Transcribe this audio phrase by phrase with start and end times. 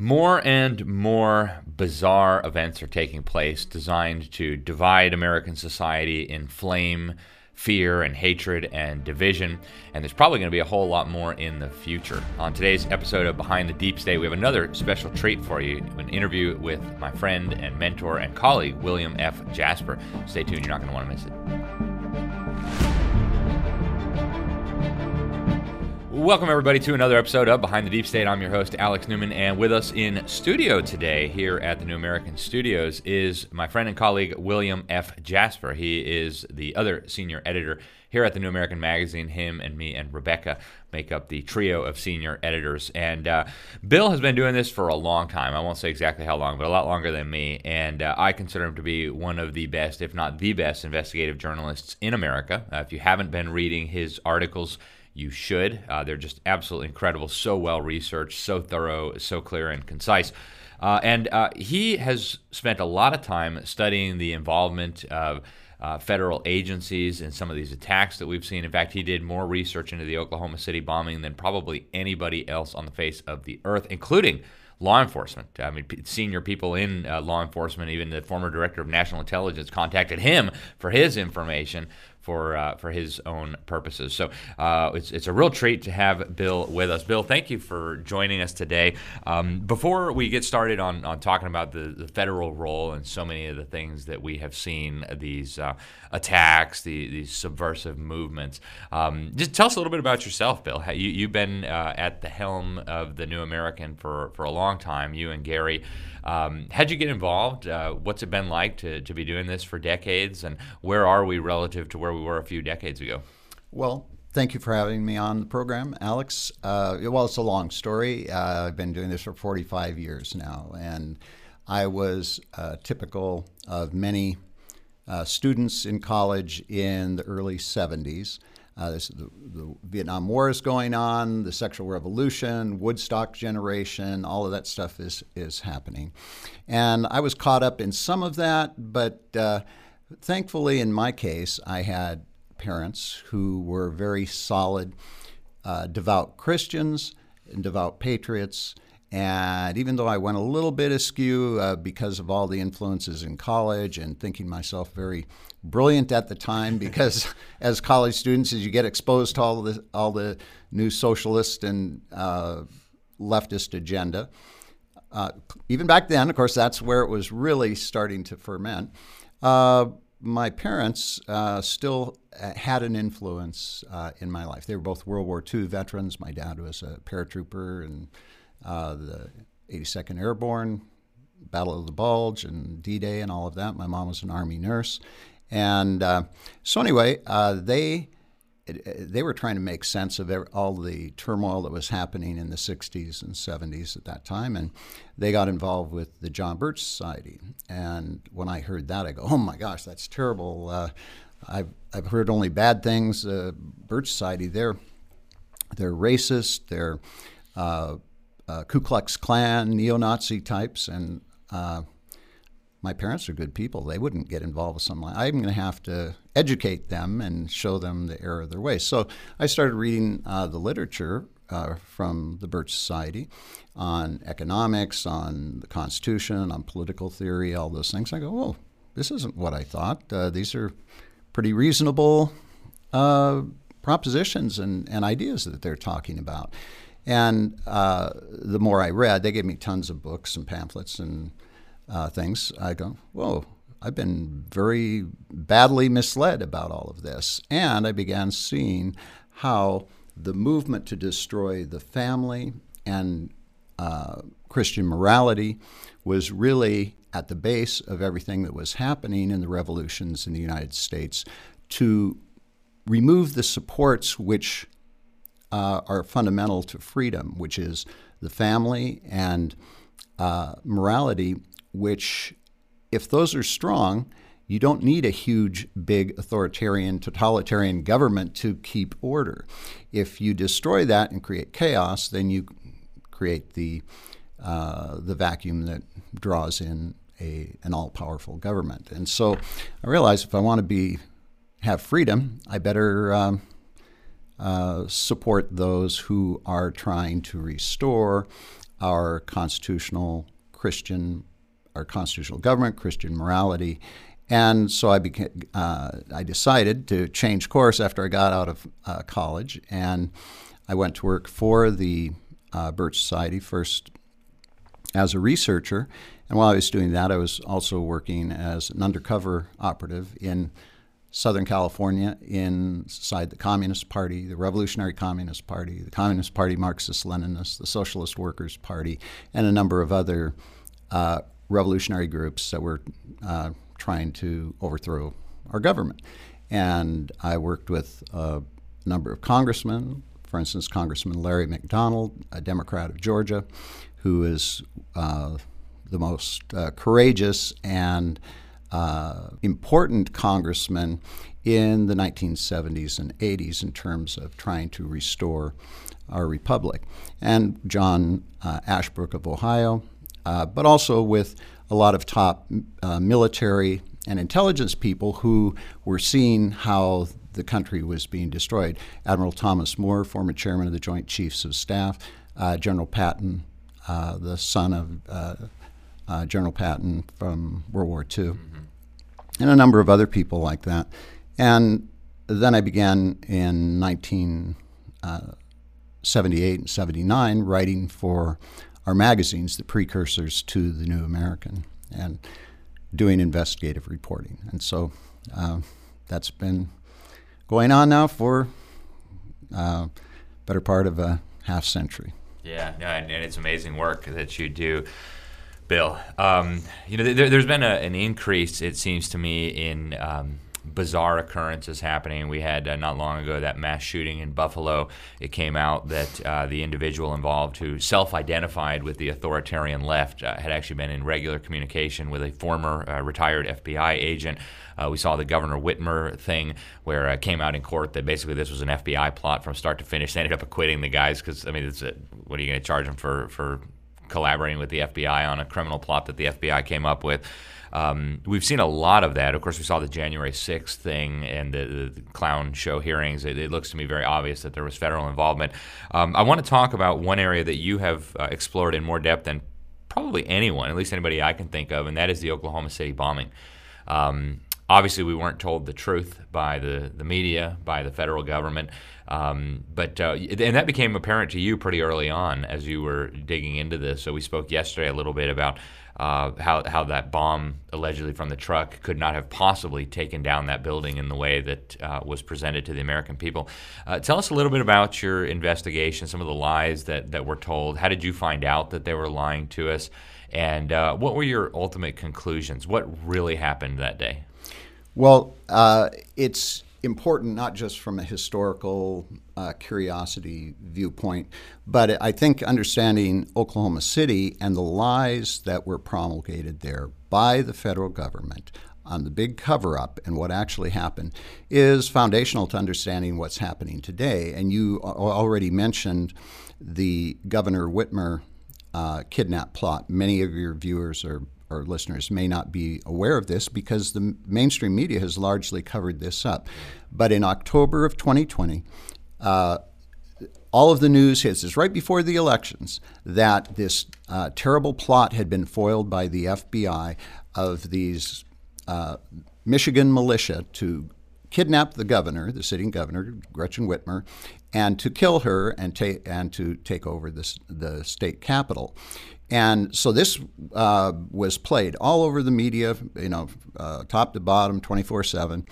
[0.00, 7.14] More and more bizarre events are taking place designed to divide American society, inflame
[7.52, 9.58] fear and hatred and division.
[9.92, 12.22] And there's probably going to be a whole lot more in the future.
[12.38, 15.78] On today's episode of Behind the Deep State, we have another special treat for you
[15.98, 19.42] an interview with my friend and mentor and colleague, William F.
[19.52, 19.98] Jasper.
[20.28, 21.97] Stay tuned, you're not going to want to miss it.
[26.18, 28.26] Welcome, everybody, to another episode of Behind the Deep State.
[28.26, 31.94] I'm your host, Alex Newman, and with us in studio today here at the New
[31.94, 35.12] American Studios is my friend and colleague, William F.
[35.22, 35.74] Jasper.
[35.74, 37.78] He is the other senior editor
[38.10, 39.28] here at the New American Magazine.
[39.28, 40.58] Him and me and Rebecca
[40.92, 42.90] make up the trio of senior editors.
[42.96, 43.44] And uh,
[43.86, 45.54] Bill has been doing this for a long time.
[45.54, 47.60] I won't say exactly how long, but a lot longer than me.
[47.64, 50.84] And uh, I consider him to be one of the best, if not the best,
[50.84, 52.64] investigative journalists in America.
[52.72, 54.78] Uh, if you haven't been reading his articles,
[55.18, 55.80] you should.
[55.88, 60.32] Uh, they're just absolutely incredible, so well researched, so thorough, so clear and concise.
[60.80, 65.42] Uh, and uh, he has spent a lot of time studying the involvement of
[65.80, 68.64] uh, federal agencies in some of these attacks that we've seen.
[68.64, 72.74] In fact, he did more research into the Oklahoma City bombing than probably anybody else
[72.74, 74.42] on the face of the earth, including
[74.80, 75.48] law enforcement.
[75.58, 79.70] I mean, senior people in uh, law enforcement, even the former director of national intelligence,
[79.70, 81.88] contacted him for his information
[82.28, 84.12] for uh, for his own purposes.
[84.12, 87.02] So uh, it's it's a real treat to have Bill with us.
[87.02, 88.96] Bill, thank you for joining us today.
[89.26, 93.24] Um, before we get started on, on talking about the, the federal role and so
[93.24, 95.72] many of the things that we have seen these uh,
[96.12, 98.60] attacks, the, these subversive movements,
[98.92, 100.84] um, just tell us a little bit about yourself, Bill.
[100.92, 104.76] You, you've been uh, at the helm of the New American for for a long
[104.76, 105.14] time.
[105.14, 105.82] You and Gary.
[106.24, 107.66] Um, how'd you get involved?
[107.66, 110.44] Uh, what's it been like to, to be doing this for decades?
[110.44, 113.22] And where are we relative to where we were a few decades ago?
[113.70, 116.52] Well, thank you for having me on the program, Alex.
[116.62, 118.30] Uh, well, it's a long story.
[118.30, 121.18] Uh, I've been doing this for 45 years now, and
[121.66, 124.36] I was uh, typical of many
[125.06, 128.38] uh, students in college in the early 70s.
[128.76, 134.46] Uh, this, the, the, Vietnam War is going on, the sexual revolution, Woodstock generation, all
[134.46, 136.12] of that stuff is, is happening.
[136.68, 139.62] And I was caught up in some of that, but uh,
[140.20, 142.24] thankfully, in my case, I had
[142.56, 144.94] parents who were very solid,
[145.64, 147.14] uh, devout Christians
[147.50, 148.74] and devout patriots.
[149.10, 153.22] And even though I went a little bit askew uh, because of all the influences
[153.22, 155.26] in college and thinking myself very
[155.64, 157.26] brilliant at the time because
[157.60, 160.36] as college students, as you get exposed to all the all the
[160.70, 162.62] new socialist and uh,
[163.18, 164.28] leftist agenda,
[165.12, 165.32] uh,
[165.68, 168.90] even back then, of course, that's where it was really starting to ferment.
[169.42, 169.86] Uh,
[170.20, 174.66] my parents uh, still uh, had an influence uh, in my life.
[174.66, 176.18] They were both World War II veterans.
[176.18, 178.08] My dad was a paratrooper in
[178.62, 179.30] the
[179.70, 180.82] 82nd Airborne,
[181.40, 183.76] Battle of the Bulge, and D Day, and all of that.
[183.76, 184.98] My mom was an Army nurse.
[185.50, 186.24] And uh,
[186.62, 187.54] so, anyway, uh,
[188.68, 192.50] they they were trying to make sense of all the turmoil that was happening in
[192.50, 194.56] the 60s and 70s at that time.
[194.56, 194.70] And
[195.16, 197.38] they got involved with the John Birch Society.
[197.68, 200.68] And when I heard that, I go, oh my gosh, that's terrible.
[200.68, 200.90] Uh,
[201.46, 203.26] I've, I've heard only bad things.
[203.26, 204.76] Uh, Birch Society, they're,
[205.76, 206.98] they're racist, they're
[207.56, 207.96] uh,
[208.48, 210.88] uh Ku Klux Klan, neo Nazi types.
[210.88, 211.82] And uh,
[212.80, 213.84] my parents are good people.
[213.84, 217.50] They wouldn't get involved with something like I'm going to have to educate them and
[217.50, 218.84] show them the error of their ways.
[218.84, 219.08] So
[219.38, 223.28] I started reading uh, the literature uh, from the Birch Society
[223.74, 228.12] on economics, on the Constitution, on political theory, all those things.
[228.12, 228.56] I go, oh,
[228.94, 230.12] this isn't what I thought.
[230.12, 230.72] Uh, these are
[231.32, 232.32] pretty reasonable
[232.92, 233.42] uh,
[233.82, 236.52] propositions and, and ideas that they're talking about.
[237.06, 241.32] And uh, the more I read, they gave me tons of books and pamphlets and
[241.88, 243.44] uh, things, I go, whoa,
[243.80, 247.40] I've been very badly misled about all of this.
[247.50, 248.96] And I began seeing
[249.36, 252.52] how the movement to destroy the family
[252.84, 253.30] and
[253.78, 255.58] uh, Christian morality
[256.04, 260.40] was really at the base of everything that was happening in the revolutions in the
[260.40, 261.24] United States
[261.68, 262.18] to
[262.86, 264.66] remove the supports which
[265.52, 267.86] uh, are fundamental to freedom, which is
[268.20, 269.54] the family and
[270.18, 271.36] uh, morality
[271.72, 272.34] which,
[272.90, 274.12] if those are strong,
[274.46, 279.46] you don't need a huge, big, authoritarian, totalitarian government to keep order.
[279.92, 282.46] If you destroy that and create chaos, then you
[283.10, 283.82] create the
[284.42, 285.82] uh, the vacuum that
[286.18, 288.90] draws in a an all powerful government.
[288.90, 289.36] And so,
[289.84, 290.98] I realized if I want to be
[291.60, 293.42] have freedom, I better um,
[294.38, 298.26] uh, support those who are trying to restore
[298.80, 301.24] our constitutional Christian,
[301.78, 303.80] our constitutional government, Christian morality.
[304.28, 308.66] And so I became, uh, I decided to change course after I got out of
[308.84, 310.10] uh, college, and
[310.68, 312.12] I went to work for the
[312.52, 313.90] uh, Birch Society first
[314.94, 315.88] as a researcher.
[316.28, 320.50] And while I was doing that, I was also working as an undercover operative in
[321.10, 327.56] Southern California inside the Communist Party, the Revolutionary Communist Party, the Communist Party Marxist Leninists,
[327.56, 329.00] the Socialist Workers Party,
[329.32, 330.34] and a number of other
[330.90, 332.80] uh, revolutionary groups that were
[333.26, 335.14] uh, trying to overthrow
[335.50, 336.02] our government.
[336.50, 338.42] And I worked with a
[338.84, 343.44] number of congressmen, for instance, Congressman Larry McDonald, a Democrat of Georgia,
[343.96, 344.62] who is
[344.94, 345.38] uh,
[345.90, 348.20] the most uh, courageous and
[348.70, 351.00] uh, important congressman
[351.44, 355.54] in the 1970s and 80s in terms of trying to restore
[356.10, 356.82] our republic.
[357.20, 359.82] And John uh, Ashbrook of Ohio,
[360.28, 361.34] uh, but also with
[361.70, 362.46] a lot of top
[362.82, 365.54] uh, military and intelligence people who
[365.86, 368.78] were seeing how the country was being destroyed.
[369.06, 371.98] Admiral Thomas Moorer, former chairman of the Joint Chiefs of Staff,
[372.36, 373.44] uh, General Patton,
[373.86, 375.36] uh, the son of uh,
[376.06, 378.58] uh, General Patton from World War II, mm-hmm.
[379.40, 380.88] and a number of other people like that.
[381.38, 381.88] And
[382.26, 388.38] then I began in 1978 and 79 writing for
[388.88, 392.18] our magazines, the precursors to the New American, and
[392.94, 394.38] doing investigative reporting.
[394.50, 394.92] And so
[395.36, 395.60] uh,
[396.06, 396.70] that's been
[397.48, 398.48] going on now for
[399.54, 399.88] uh,
[400.46, 402.14] better part of a half century.
[402.42, 404.84] Yeah, and, and, it's amazing work that you do.
[405.66, 409.98] Bill, um, you know, there, has been a, an increase, it seems to me, in
[410.00, 410.38] um,
[410.74, 412.28] bizarre occurrences happening.
[412.28, 414.88] We had uh, not long ago that mass shooting in Buffalo.
[415.20, 420.22] It came out that uh, the individual involved, who self identified with the authoritarian left,
[420.22, 424.38] uh, had actually been in regular communication with a former uh, retired FBI agent.
[424.76, 426.54] Uh, we saw the Governor Whitmer thing
[426.84, 429.78] where it came out in court that basically this was an FBI plot from start
[429.78, 430.14] to finish.
[430.14, 431.94] They ended up acquitting the guys because, I mean, a,
[432.24, 433.60] what are you going to charge them for, for
[434.08, 437.22] collaborating with the FBI on a criminal plot that the FBI came up with?
[437.72, 439.34] Um, we've seen a lot of that.
[439.34, 443.24] Of course, we saw the January 6th thing and the, the clown show hearings.
[443.24, 445.52] It, it, looks to me very obvious that there was federal involvement.
[445.90, 448.98] Um, I want to talk about one area that you have uh, explored in more
[448.98, 449.42] depth than
[449.88, 452.92] probably anyone, at least anybody I can think of, and that is the Oklahoma City
[452.92, 453.30] bombing.
[453.86, 458.70] Um, obviously, we weren't told the truth by the, the media, by the federal government.
[459.08, 463.08] Um, but uh, and that became apparent to you pretty early on as you were
[463.08, 464.02] digging into this.
[464.02, 465.58] So we spoke yesterday a little bit about
[465.98, 470.46] uh, how how that bomb allegedly from the truck could not have possibly taken down
[470.46, 473.48] that building in the way that uh, was presented to the American people.
[473.86, 477.24] Uh, tell us a little bit about your investigation, some of the lies that that
[477.24, 477.78] were told.
[477.78, 479.90] How did you find out that they were lying to us?
[480.30, 482.66] And uh, what were your ultimate conclusions?
[482.66, 484.24] What really happened that day?
[484.98, 489.06] Well, uh, it's important not just from a historical
[489.36, 491.28] uh, curiosity viewpoint,
[491.68, 497.54] but I think understanding Oklahoma City and the lies that were promulgated there by the
[497.54, 498.50] federal government
[498.84, 501.14] on the big cover up and what actually happened
[501.48, 504.32] is foundational to understanding what's happening today.
[504.32, 506.12] And you already mentioned
[506.60, 508.22] the Governor Whitmer
[508.74, 509.88] uh, kidnap plot.
[509.88, 514.16] Many of your viewers are our listeners may not be aware of this because the
[514.26, 516.48] mainstream media has largely covered this up.
[516.92, 518.64] But in October of 2020,
[519.20, 519.58] uh,
[520.52, 525.12] all of the news hits is right before the elections that this uh, terrible plot
[525.12, 526.96] had been foiled by the FBI
[527.34, 528.24] of these
[528.66, 528.96] uh,
[529.44, 530.90] Michigan militia to
[531.30, 534.04] kidnap the governor, the sitting governor, Gretchen Whitmer,
[534.52, 538.74] and to kill her and, ta- and to take over the state capital.
[539.30, 540.18] And so this
[540.54, 545.02] uh, was played all over the media, you know, uh, top to bottom, 24 uh,
[545.02, 545.46] 7,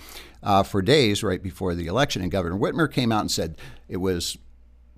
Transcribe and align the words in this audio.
for 0.65 0.81
days 0.81 1.23
right 1.23 1.41
before 1.41 1.75
the 1.75 1.87
election. 1.87 2.21
And 2.21 2.31
Governor 2.31 2.57
Whitmer 2.57 2.91
came 2.91 3.11
out 3.11 3.21
and 3.21 3.31
said 3.31 3.57
it 3.87 3.97
was 3.97 4.37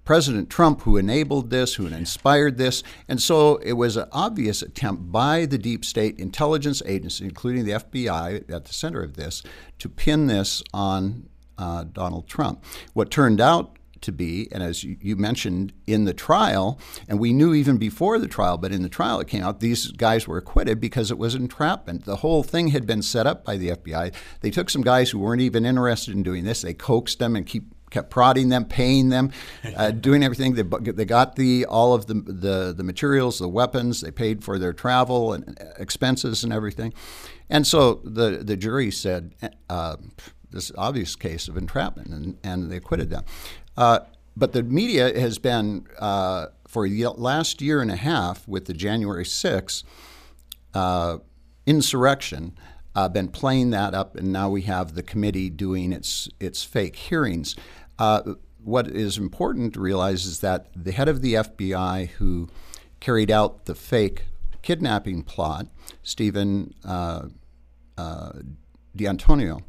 President 0.09 0.49
Trump 0.49 0.81
who 0.81 0.97
enabled 0.97 1.51
this, 1.51 1.75
who 1.75 1.85
inspired 1.85 2.57
this. 2.57 2.81
And 3.07 3.21
so 3.21 3.57
it 3.57 3.73
was 3.73 3.95
an 3.95 4.07
obvious 4.11 4.63
attempt 4.63 5.11
by 5.11 5.45
the 5.45 5.59
deep 5.59 5.85
state 5.85 6.17
intelligence 6.17 6.81
agency, 6.85 7.25
including 7.25 7.65
the 7.65 7.73
FBI 7.73 8.51
at 8.51 8.65
the 8.65 8.73
center 8.73 9.03
of 9.03 9.17
this, 9.17 9.43
to 9.77 9.87
pin 9.87 10.25
this 10.25 10.63
on 10.73 11.29
uh, 11.59 11.83
Donald 11.83 12.27
Trump. 12.27 12.63
What 12.93 13.11
turned 13.11 13.39
out 13.39 13.77
to 14.01 14.11
be, 14.11 14.47
and 14.51 14.63
as 14.63 14.83
you 14.83 15.15
mentioned 15.15 15.73
in 15.87 16.05
the 16.05 16.13
trial, 16.13 16.79
and 17.07 17.19
we 17.19 17.33
knew 17.33 17.53
even 17.53 17.77
before 17.77 18.19
the 18.19 18.27
trial, 18.27 18.57
but 18.57 18.71
in 18.71 18.81
the 18.81 18.89
trial 18.89 19.19
it 19.19 19.27
came 19.27 19.43
out, 19.43 19.59
these 19.59 19.91
guys 19.91 20.27
were 20.27 20.37
acquitted 20.37 20.79
because 20.79 21.11
it 21.11 21.17
was 21.17 21.35
entrapment. 21.35 22.05
The 22.05 22.17
whole 22.17 22.43
thing 22.43 22.69
had 22.69 22.85
been 22.85 23.01
set 23.01 23.27
up 23.27 23.43
by 23.43 23.57
the 23.57 23.69
FBI. 23.69 24.13
They 24.41 24.51
took 24.51 24.69
some 24.69 24.81
guys 24.81 25.09
who 25.09 25.19
weren't 25.19 25.41
even 25.41 25.65
interested 25.65 26.13
in 26.13 26.23
doing 26.23 26.43
this, 26.43 26.61
they 26.61 26.73
coaxed 26.73 27.19
them 27.19 27.35
and 27.35 27.45
keep 27.45 27.63
kept 27.89 28.11
prodding 28.11 28.49
them, 28.49 28.65
paying 28.65 29.09
them, 29.09 29.31
uh, 29.75 29.89
doing 30.07 30.23
everything. 30.23 30.53
They, 30.53 30.91
they 30.91 31.05
got 31.05 31.35
the 31.35 31.65
all 31.65 31.93
of 31.93 32.05
the, 32.05 32.13
the, 32.13 32.73
the 32.75 32.83
materials, 32.83 33.39
the 33.39 33.49
weapons. 33.49 34.01
They 34.01 34.11
paid 34.11 34.43
for 34.43 34.59
their 34.59 34.73
travel 34.73 35.33
and 35.33 35.57
expenses 35.77 36.43
and 36.43 36.53
everything. 36.53 36.93
And 37.49 37.65
so 37.65 37.95
the 38.03 38.43
the 38.43 38.55
jury 38.55 38.91
said 38.91 39.33
uh, 39.69 39.97
this 40.51 40.71
obvious 40.77 41.15
case 41.15 41.47
of 41.47 41.57
entrapment, 41.57 42.09
and, 42.09 42.37
and 42.43 42.71
they 42.71 42.77
acquitted 42.77 43.09
them. 43.09 43.23
Uh, 43.79 43.99
but 44.35 44.51
the 44.51 44.61
media 44.61 45.17
has 45.17 45.37
been 45.39 45.87
uh, 45.99 46.47
for 46.67 46.87
the 46.87 47.07
last 47.07 47.61
year 47.61 47.81
and 47.81 47.89
a 47.89 47.95
half 47.95 48.45
with 48.45 48.65
the 48.65 48.73
January 48.73 49.23
6th 49.23 49.83
uh, 50.73 51.17
insurrection, 51.65 52.57
uh, 52.93 53.07
been 53.07 53.29
playing 53.29 53.69
that 53.69 53.93
up, 53.93 54.17
and 54.17 54.33
now 54.33 54.49
we 54.49 54.63
have 54.63 54.95
the 54.95 55.01
committee 55.01 55.49
doing 55.49 55.93
its 55.93 56.27
its 56.41 56.61
fake 56.63 56.97
hearings. 56.97 57.55
Uh, 57.97 58.33
what 58.61 58.87
is 58.87 59.17
important 59.17 59.73
to 59.75 59.79
realize 59.79 60.25
is 60.25 60.41
that 60.41 60.67
the 60.75 60.91
head 60.91 61.07
of 61.07 61.21
the 61.21 61.35
FBI 61.35 62.09
who 62.09 62.49
carried 62.99 63.31
out 63.31 63.65
the 63.65 63.75
fake 63.75 64.25
kidnapping 64.61 65.23
plot, 65.23 65.67
Stephen 66.03 66.73
uh, 66.83 67.27
uh, 67.97 68.31
D'Antuono, 68.93 69.61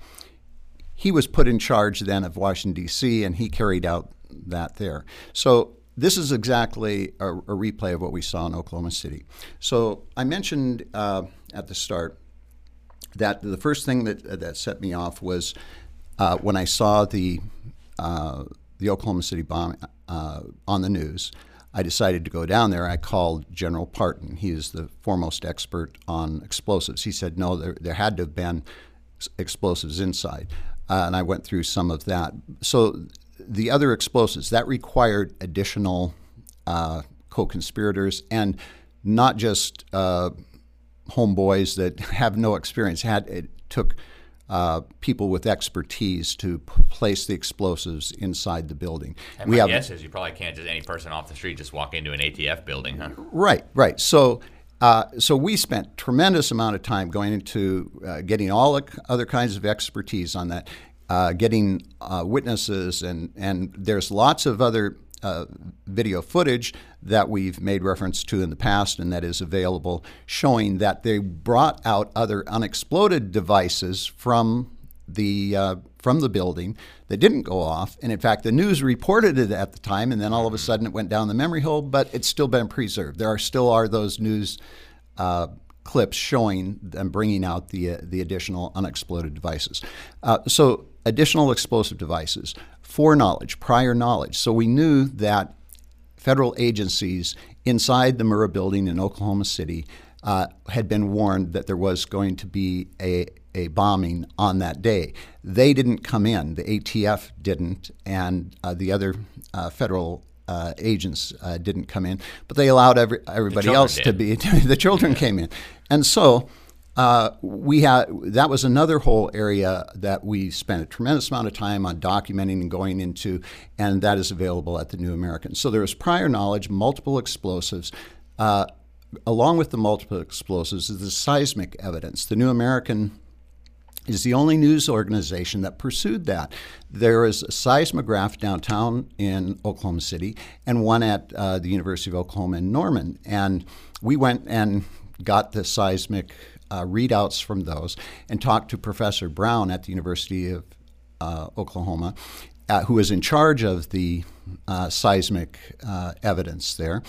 he 1.01 1.11
was 1.11 1.27
put 1.27 1.49
in 1.49 1.59
charge 1.59 2.01
then 2.01 2.25
of 2.25 2.37
Washington, 2.37 2.83
D.C., 2.83 3.25
and 3.25 3.37
he 3.37 3.49
carried 3.49 3.87
out 3.87 4.11
that 4.29 4.77
there. 4.77 5.07
So 5.33 5.79
this 5.97 6.19
is 6.19 6.31
exactly 6.31 7.15
a, 7.19 7.29
a, 7.33 7.57
replay 7.57 7.95
of 7.95 8.03
what 8.03 8.13
we 8.13 8.21
saw 8.21 8.45
in 8.45 8.55
Oklahoma 8.55 8.91
City. 8.91 9.25
So 9.61 10.03
I 10.15 10.25
mentioned 10.25 10.85
uh, 10.93 11.23
at 11.55 11.69
the 11.69 11.75
start 11.75 12.19
that 13.17 13.41
the 13.41 13.57
first 13.57 13.87
thing 13.87 14.05
that, 14.05 14.41
that 14.41 14.59
set 14.59 14.83
me 14.83 14.93
off 14.93 15.23
was 15.23 15.55
uh, 16.19 16.37
when 16.37 16.55
I 16.55 16.67
saw 16.67 17.07
the 17.07 17.41
uh, 17.99 18.45
the 18.77 18.91
Oklahoma 18.91 19.23
City 19.23 19.43
bomb 19.43 19.79
uh, 20.07 20.41
on 20.69 20.83
the 20.83 20.91
news. 20.91 21.33
I 21.73 21.83
decided 21.83 22.27
to 22.27 22.31
go 22.31 22.45
down 22.45 22.71
there. 22.73 22.87
I 22.87 22.99
called 22.99 23.47
General 23.51 23.87
Partin. 23.87 24.37
He 24.37 24.51
is 24.51 24.73
the 24.73 24.91
foremost 25.01 25.47
expert 25.47 25.97
on 26.07 26.43
explosives. 26.45 27.05
He 27.05 27.13
said, 27.13 27.39
no, 27.39 27.57
there, 27.57 27.77
there 27.81 27.95
had 27.95 28.19
to 28.19 28.25
have 28.25 28.35
been 28.35 28.65
explosives 29.39 30.01
inside. 30.01 30.49
Uh, 30.91 31.05
and 31.07 31.15
I 31.15 31.23
went 31.23 31.45
through 31.45 31.63
some 31.63 31.91
of 31.91 32.05
that. 32.07 32.33
So 32.63 33.07
the 33.39 33.71
other 33.71 33.93
explosives, 33.93 34.51
that 34.51 34.67
required 34.67 35.35
additional 35.41 36.15
uh, 36.67 37.03
co 37.31 37.47
conspirators 37.47 38.25
and 38.31 38.59
not 39.05 39.37
just 39.37 39.85
uh, 39.93 40.31
homeboys 41.11 41.77
that 41.77 42.01
have 42.11 42.37
no 42.37 42.57
experience. 42.57 43.03
Had 43.03 43.29
It 43.29 43.51
took 43.69 43.95
uh, 44.49 44.81
people 45.01 45.29
with 45.29 45.47
expertise 45.47 46.35
to 46.35 46.59
p- 46.59 46.83
place 46.89 47.25
the 47.25 47.35
explosives 47.35 48.11
inside 48.11 48.69
the 48.69 48.75
building. 48.75 49.15
And 49.39 49.49
we 49.49 49.57
my 49.57 49.61
have, 49.61 49.71
guess 49.71 49.91
is 49.91 50.03
you 50.03 50.09
probably 50.09 50.33
can't 50.33 50.57
just 50.57 50.69
any 50.69 50.83
person 50.83 51.13
off 51.13 51.29
the 51.29 51.37
street 51.37 51.57
just 51.57 51.73
walk 51.73 51.95
into 51.95 52.13
an 52.13 52.19
ATF 52.19 52.65
building, 52.65 52.99
huh? 52.99 53.11
Right, 53.17 53.65
right. 53.75 53.99
So. 54.01 54.41
Uh, 54.81 55.05
so 55.19 55.37
we 55.37 55.57
spent 55.57 55.97
tremendous 55.97 56.51
amount 56.51 56.75
of 56.75 56.83
time 56.83 57.11
going 57.11 57.33
into 57.33 57.91
uh, 58.07 58.23
getting 58.23 58.51
all 58.51 58.73
the 58.73 58.85
other 59.09 59.27
kinds 59.27 59.57
of 59.57 59.67
expertise 59.67 60.35
on 60.35 60.49
that, 60.49 60.69
uh, 61.09 61.33
getting 61.33 61.83
uh, 62.01 62.23
witnesses, 62.27 63.03
and 63.03 63.33
and 63.37 63.75
there's 63.77 64.11
lots 64.11 64.47
of 64.47 64.63
other 64.63 64.97
uh, 65.23 65.45
video 65.87 66.23
footage 66.23 66.73
that 67.03 67.29
we've 67.29 67.61
made 67.61 67.83
reference 67.83 68.25
to 68.25 68.43
in 68.43 68.49
the 68.49 68.57
past 68.57 68.99
and 68.99 69.13
that 69.13 69.23
is 69.23 69.43
available 69.43 70.03
showing 70.25 70.79
that 70.79 71.03
they 71.03 71.19
brought 71.19 71.79
out 71.85 72.11
other 72.17 72.43
unexploded 72.49 73.31
devices 73.31 74.07
from 74.07 74.71
the 75.07 75.83
from 76.03 76.21
the 76.21 76.29
building 76.29 76.77
that 77.09 77.19
didn't 77.19 77.43
go 77.43 77.61
off 77.61 77.97
and 78.03 78.13
in 78.13 78.19
fact 78.19 78.43
the 78.43 78.53
news 78.53 78.83
reported 78.83 79.39
it 79.39 79.51
at 79.51 79.73
the 79.73 79.79
time 79.79 80.13
and 80.13 80.21
then 80.21 80.33
all 80.33 80.47
of 80.47 80.53
a 80.53 80.57
mm-hmm. 80.57 80.65
sudden 80.65 80.87
it 80.87 80.93
went 80.93 81.09
down 81.09 81.29
the 81.29 81.35
memory 81.35 81.61
hole 81.61 81.83
but 81.83 82.09
it's 82.13 82.29
still 82.29 82.49
been 82.49 82.69
preserved 82.69 83.19
there 83.19 83.29
are 83.29 83.39
still 83.39 83.71
are 83.71 83.89
those 83.89 84.19
news 84.19 84.59
uh, 85.19 85.47
clips 85.85 86.17
showing 86.17 86.79
them 86.83 87.11
bringing 87.11 87.45
out 87.45 87.69
the 87.69 87.91
uh, 87.91 87.99
the 88.03 88.21
additional 88.21 88.73
unexploded 88.75 89.35
devices 89.35 89.83
uh, 90.23 90.39
so 90.47 90.87
additional 91.05 91.51
explosive 91.51 91.99
devices 91.99 92.55
foreknowledge, 92.91 93.61
prior 93.61 93.95
knowledge. 93.95 94.37
So 94.37 94.53
we 94.53 94.67
knew 94.67 95.05
that 95.05 95.55
federal 96.17 96.55
agencies 96.59 97.37
inside 97.65 98.19
the 98.19 98.25
Murrah 98.25 98.53
building 98.53 98.89
in 98.89 99.01
Oklahoma 99.01 99.45
City 99.45 99.87
uh, 100.23 100.47
had 100.69 100.89
been 100.89 101.13
warned 101.13 101.53
that 101.53 101.67
there 101.67 101.77
was 101.77 102.05
going 102.05 102.37
to 102.37 102.47
be 102.47 102.89
a, 103.01 103.27
a 103.55 103.69
bombing 103.69 104.27
on 104.39 104.59
that 104.59 104.83
day. 104.83 105.15
They 105.43 105.73
didn't 105.73 105.99
come 105.99 106.27
in, 106.27 106.55
the 106.55 106.65
ATF 106.65 107.31
didn't, 107.41 107.91
and 108.05 108.55
uh, 108.63 108.75
the 108.75 108.93
other 108.93 109.15
uh, 109.55 109.71
federal 109.71 110.25
uh, 110.47 110.75
agents 110.79 111.33
uh, 111.43 111.59
didn't 111.59 111.87
come 111.87 112.05
in, 112.05 112.21
but 112.49 112.57
they 112.57 112.69
allowed 112.69 112.99
every, 112.99 113.21
everybody 113.29 113.69
else 113.69 113.97
did. 113.97 114.05
to 114.05 114.13
be. 114.13 114.35
the 114.67 114.77
children 114.77 115.15
came 115.15 115.39
in. 115.39 115.49
And 115.89 116.05
so 116.05 116.49
uh, 116.97 117.31
we 117.41 117.83
had 117.83 118.09
that 118.25 118.51
was 118.51 118.65
another 118.65 118.99
whole 118.99 119.31
area 119.33 119.87
that 119.95 120.25
we 120.25 120.51
spent 120.51 120.83
a 120.83 120.87
tremendous 120.87 121.31
amount 121.31 121.47
of 121.47 121.53
time 121.53 121.87
on 121.87 122.01
documenting 122.01 122.61
and 122.61 122.71
going 122.71 123.01
into, 123.01 123.41
and 123.79 124.03
that 124.03 124.19
is 124.19 124.31
available 124.31 124.79
at 124.79 124.89
the 124.89 124.97
New 124.97 125.15
American. 125.15 125.55
So 125.55 125.71
there 125.71 125.81
was 125.81 125.95
prior 125.95 126.29
knowledge, 126.29 126.69
multiple 126.69 127.17
explosives. 127.17 127.93
Along 129.27 129.57
with 129.57 129.71
the 129.71 129.79
multiple 129.79 130.21
explosives 130.21 130.89
is 130.89 131.01
the 131.01 131.11
seismic 131.11 131.77
evidence. 131.81 132.25
The 132.25 132.37
New 132.37 132.49
American 132.49 133.19
is 134.07 134.25
the 134.25 134.35
only 134.35 134.57
news 134.57 134.89
organization 134.89 135.61
that 135.63 135.79
pursued 135.79 136.27
that. 136.27 136.53
There 136.91 137.25
is 137.25 137.43
a 137.43 137.53
seismograph 137.53 138.39
downtown 138.39 139.11
in 139.19 139.61
Oklahoma 139.65 140.01
City 140.01 140.37
and 140.67 140.83
one 140.83 141.03
at 141.03 141.33
uh, 141.35 141.59
the 141.59 141.69
University 141.69 142.11
of 142.11 142.17
Oklahoma 142.17 142.59
in 142.59 142.73
Norman. 142.73 143.19
And 143.25 143.65
we 144.01 144.17
went 144.17 144.45
and 144.47 144.85
got 145.23 145.53
the 145.53 145.65
seismic 145.65 146.33
uh, 146.71 146.85
readouts 146.85 147.43
from 147.43 147.63
those 147.63 147.97
and 148.29 148.41
talked 148.41 148.71
to 148.71 148.79
Professor 148.79 149.29
Brown 149.29 149.71
at 149.71 149.85
the 149.85 149.91
University 149.91 150.51
of 150.51 150.65
uh, 151.21 151.49
Oklahoma, 151.59 152.15
uh, 152.71 152.85
who 152.85 152.99
is 153.01 153.11
in 153.11 153.21
charge 153.21 153.65
of 153.65 153.91
the 153.91 154.23
uh, 154.69 154.89
seismic 154.89 155.59
uh, 155.87 156.13
evidence 156.23 156.75
there. 156.75 157.03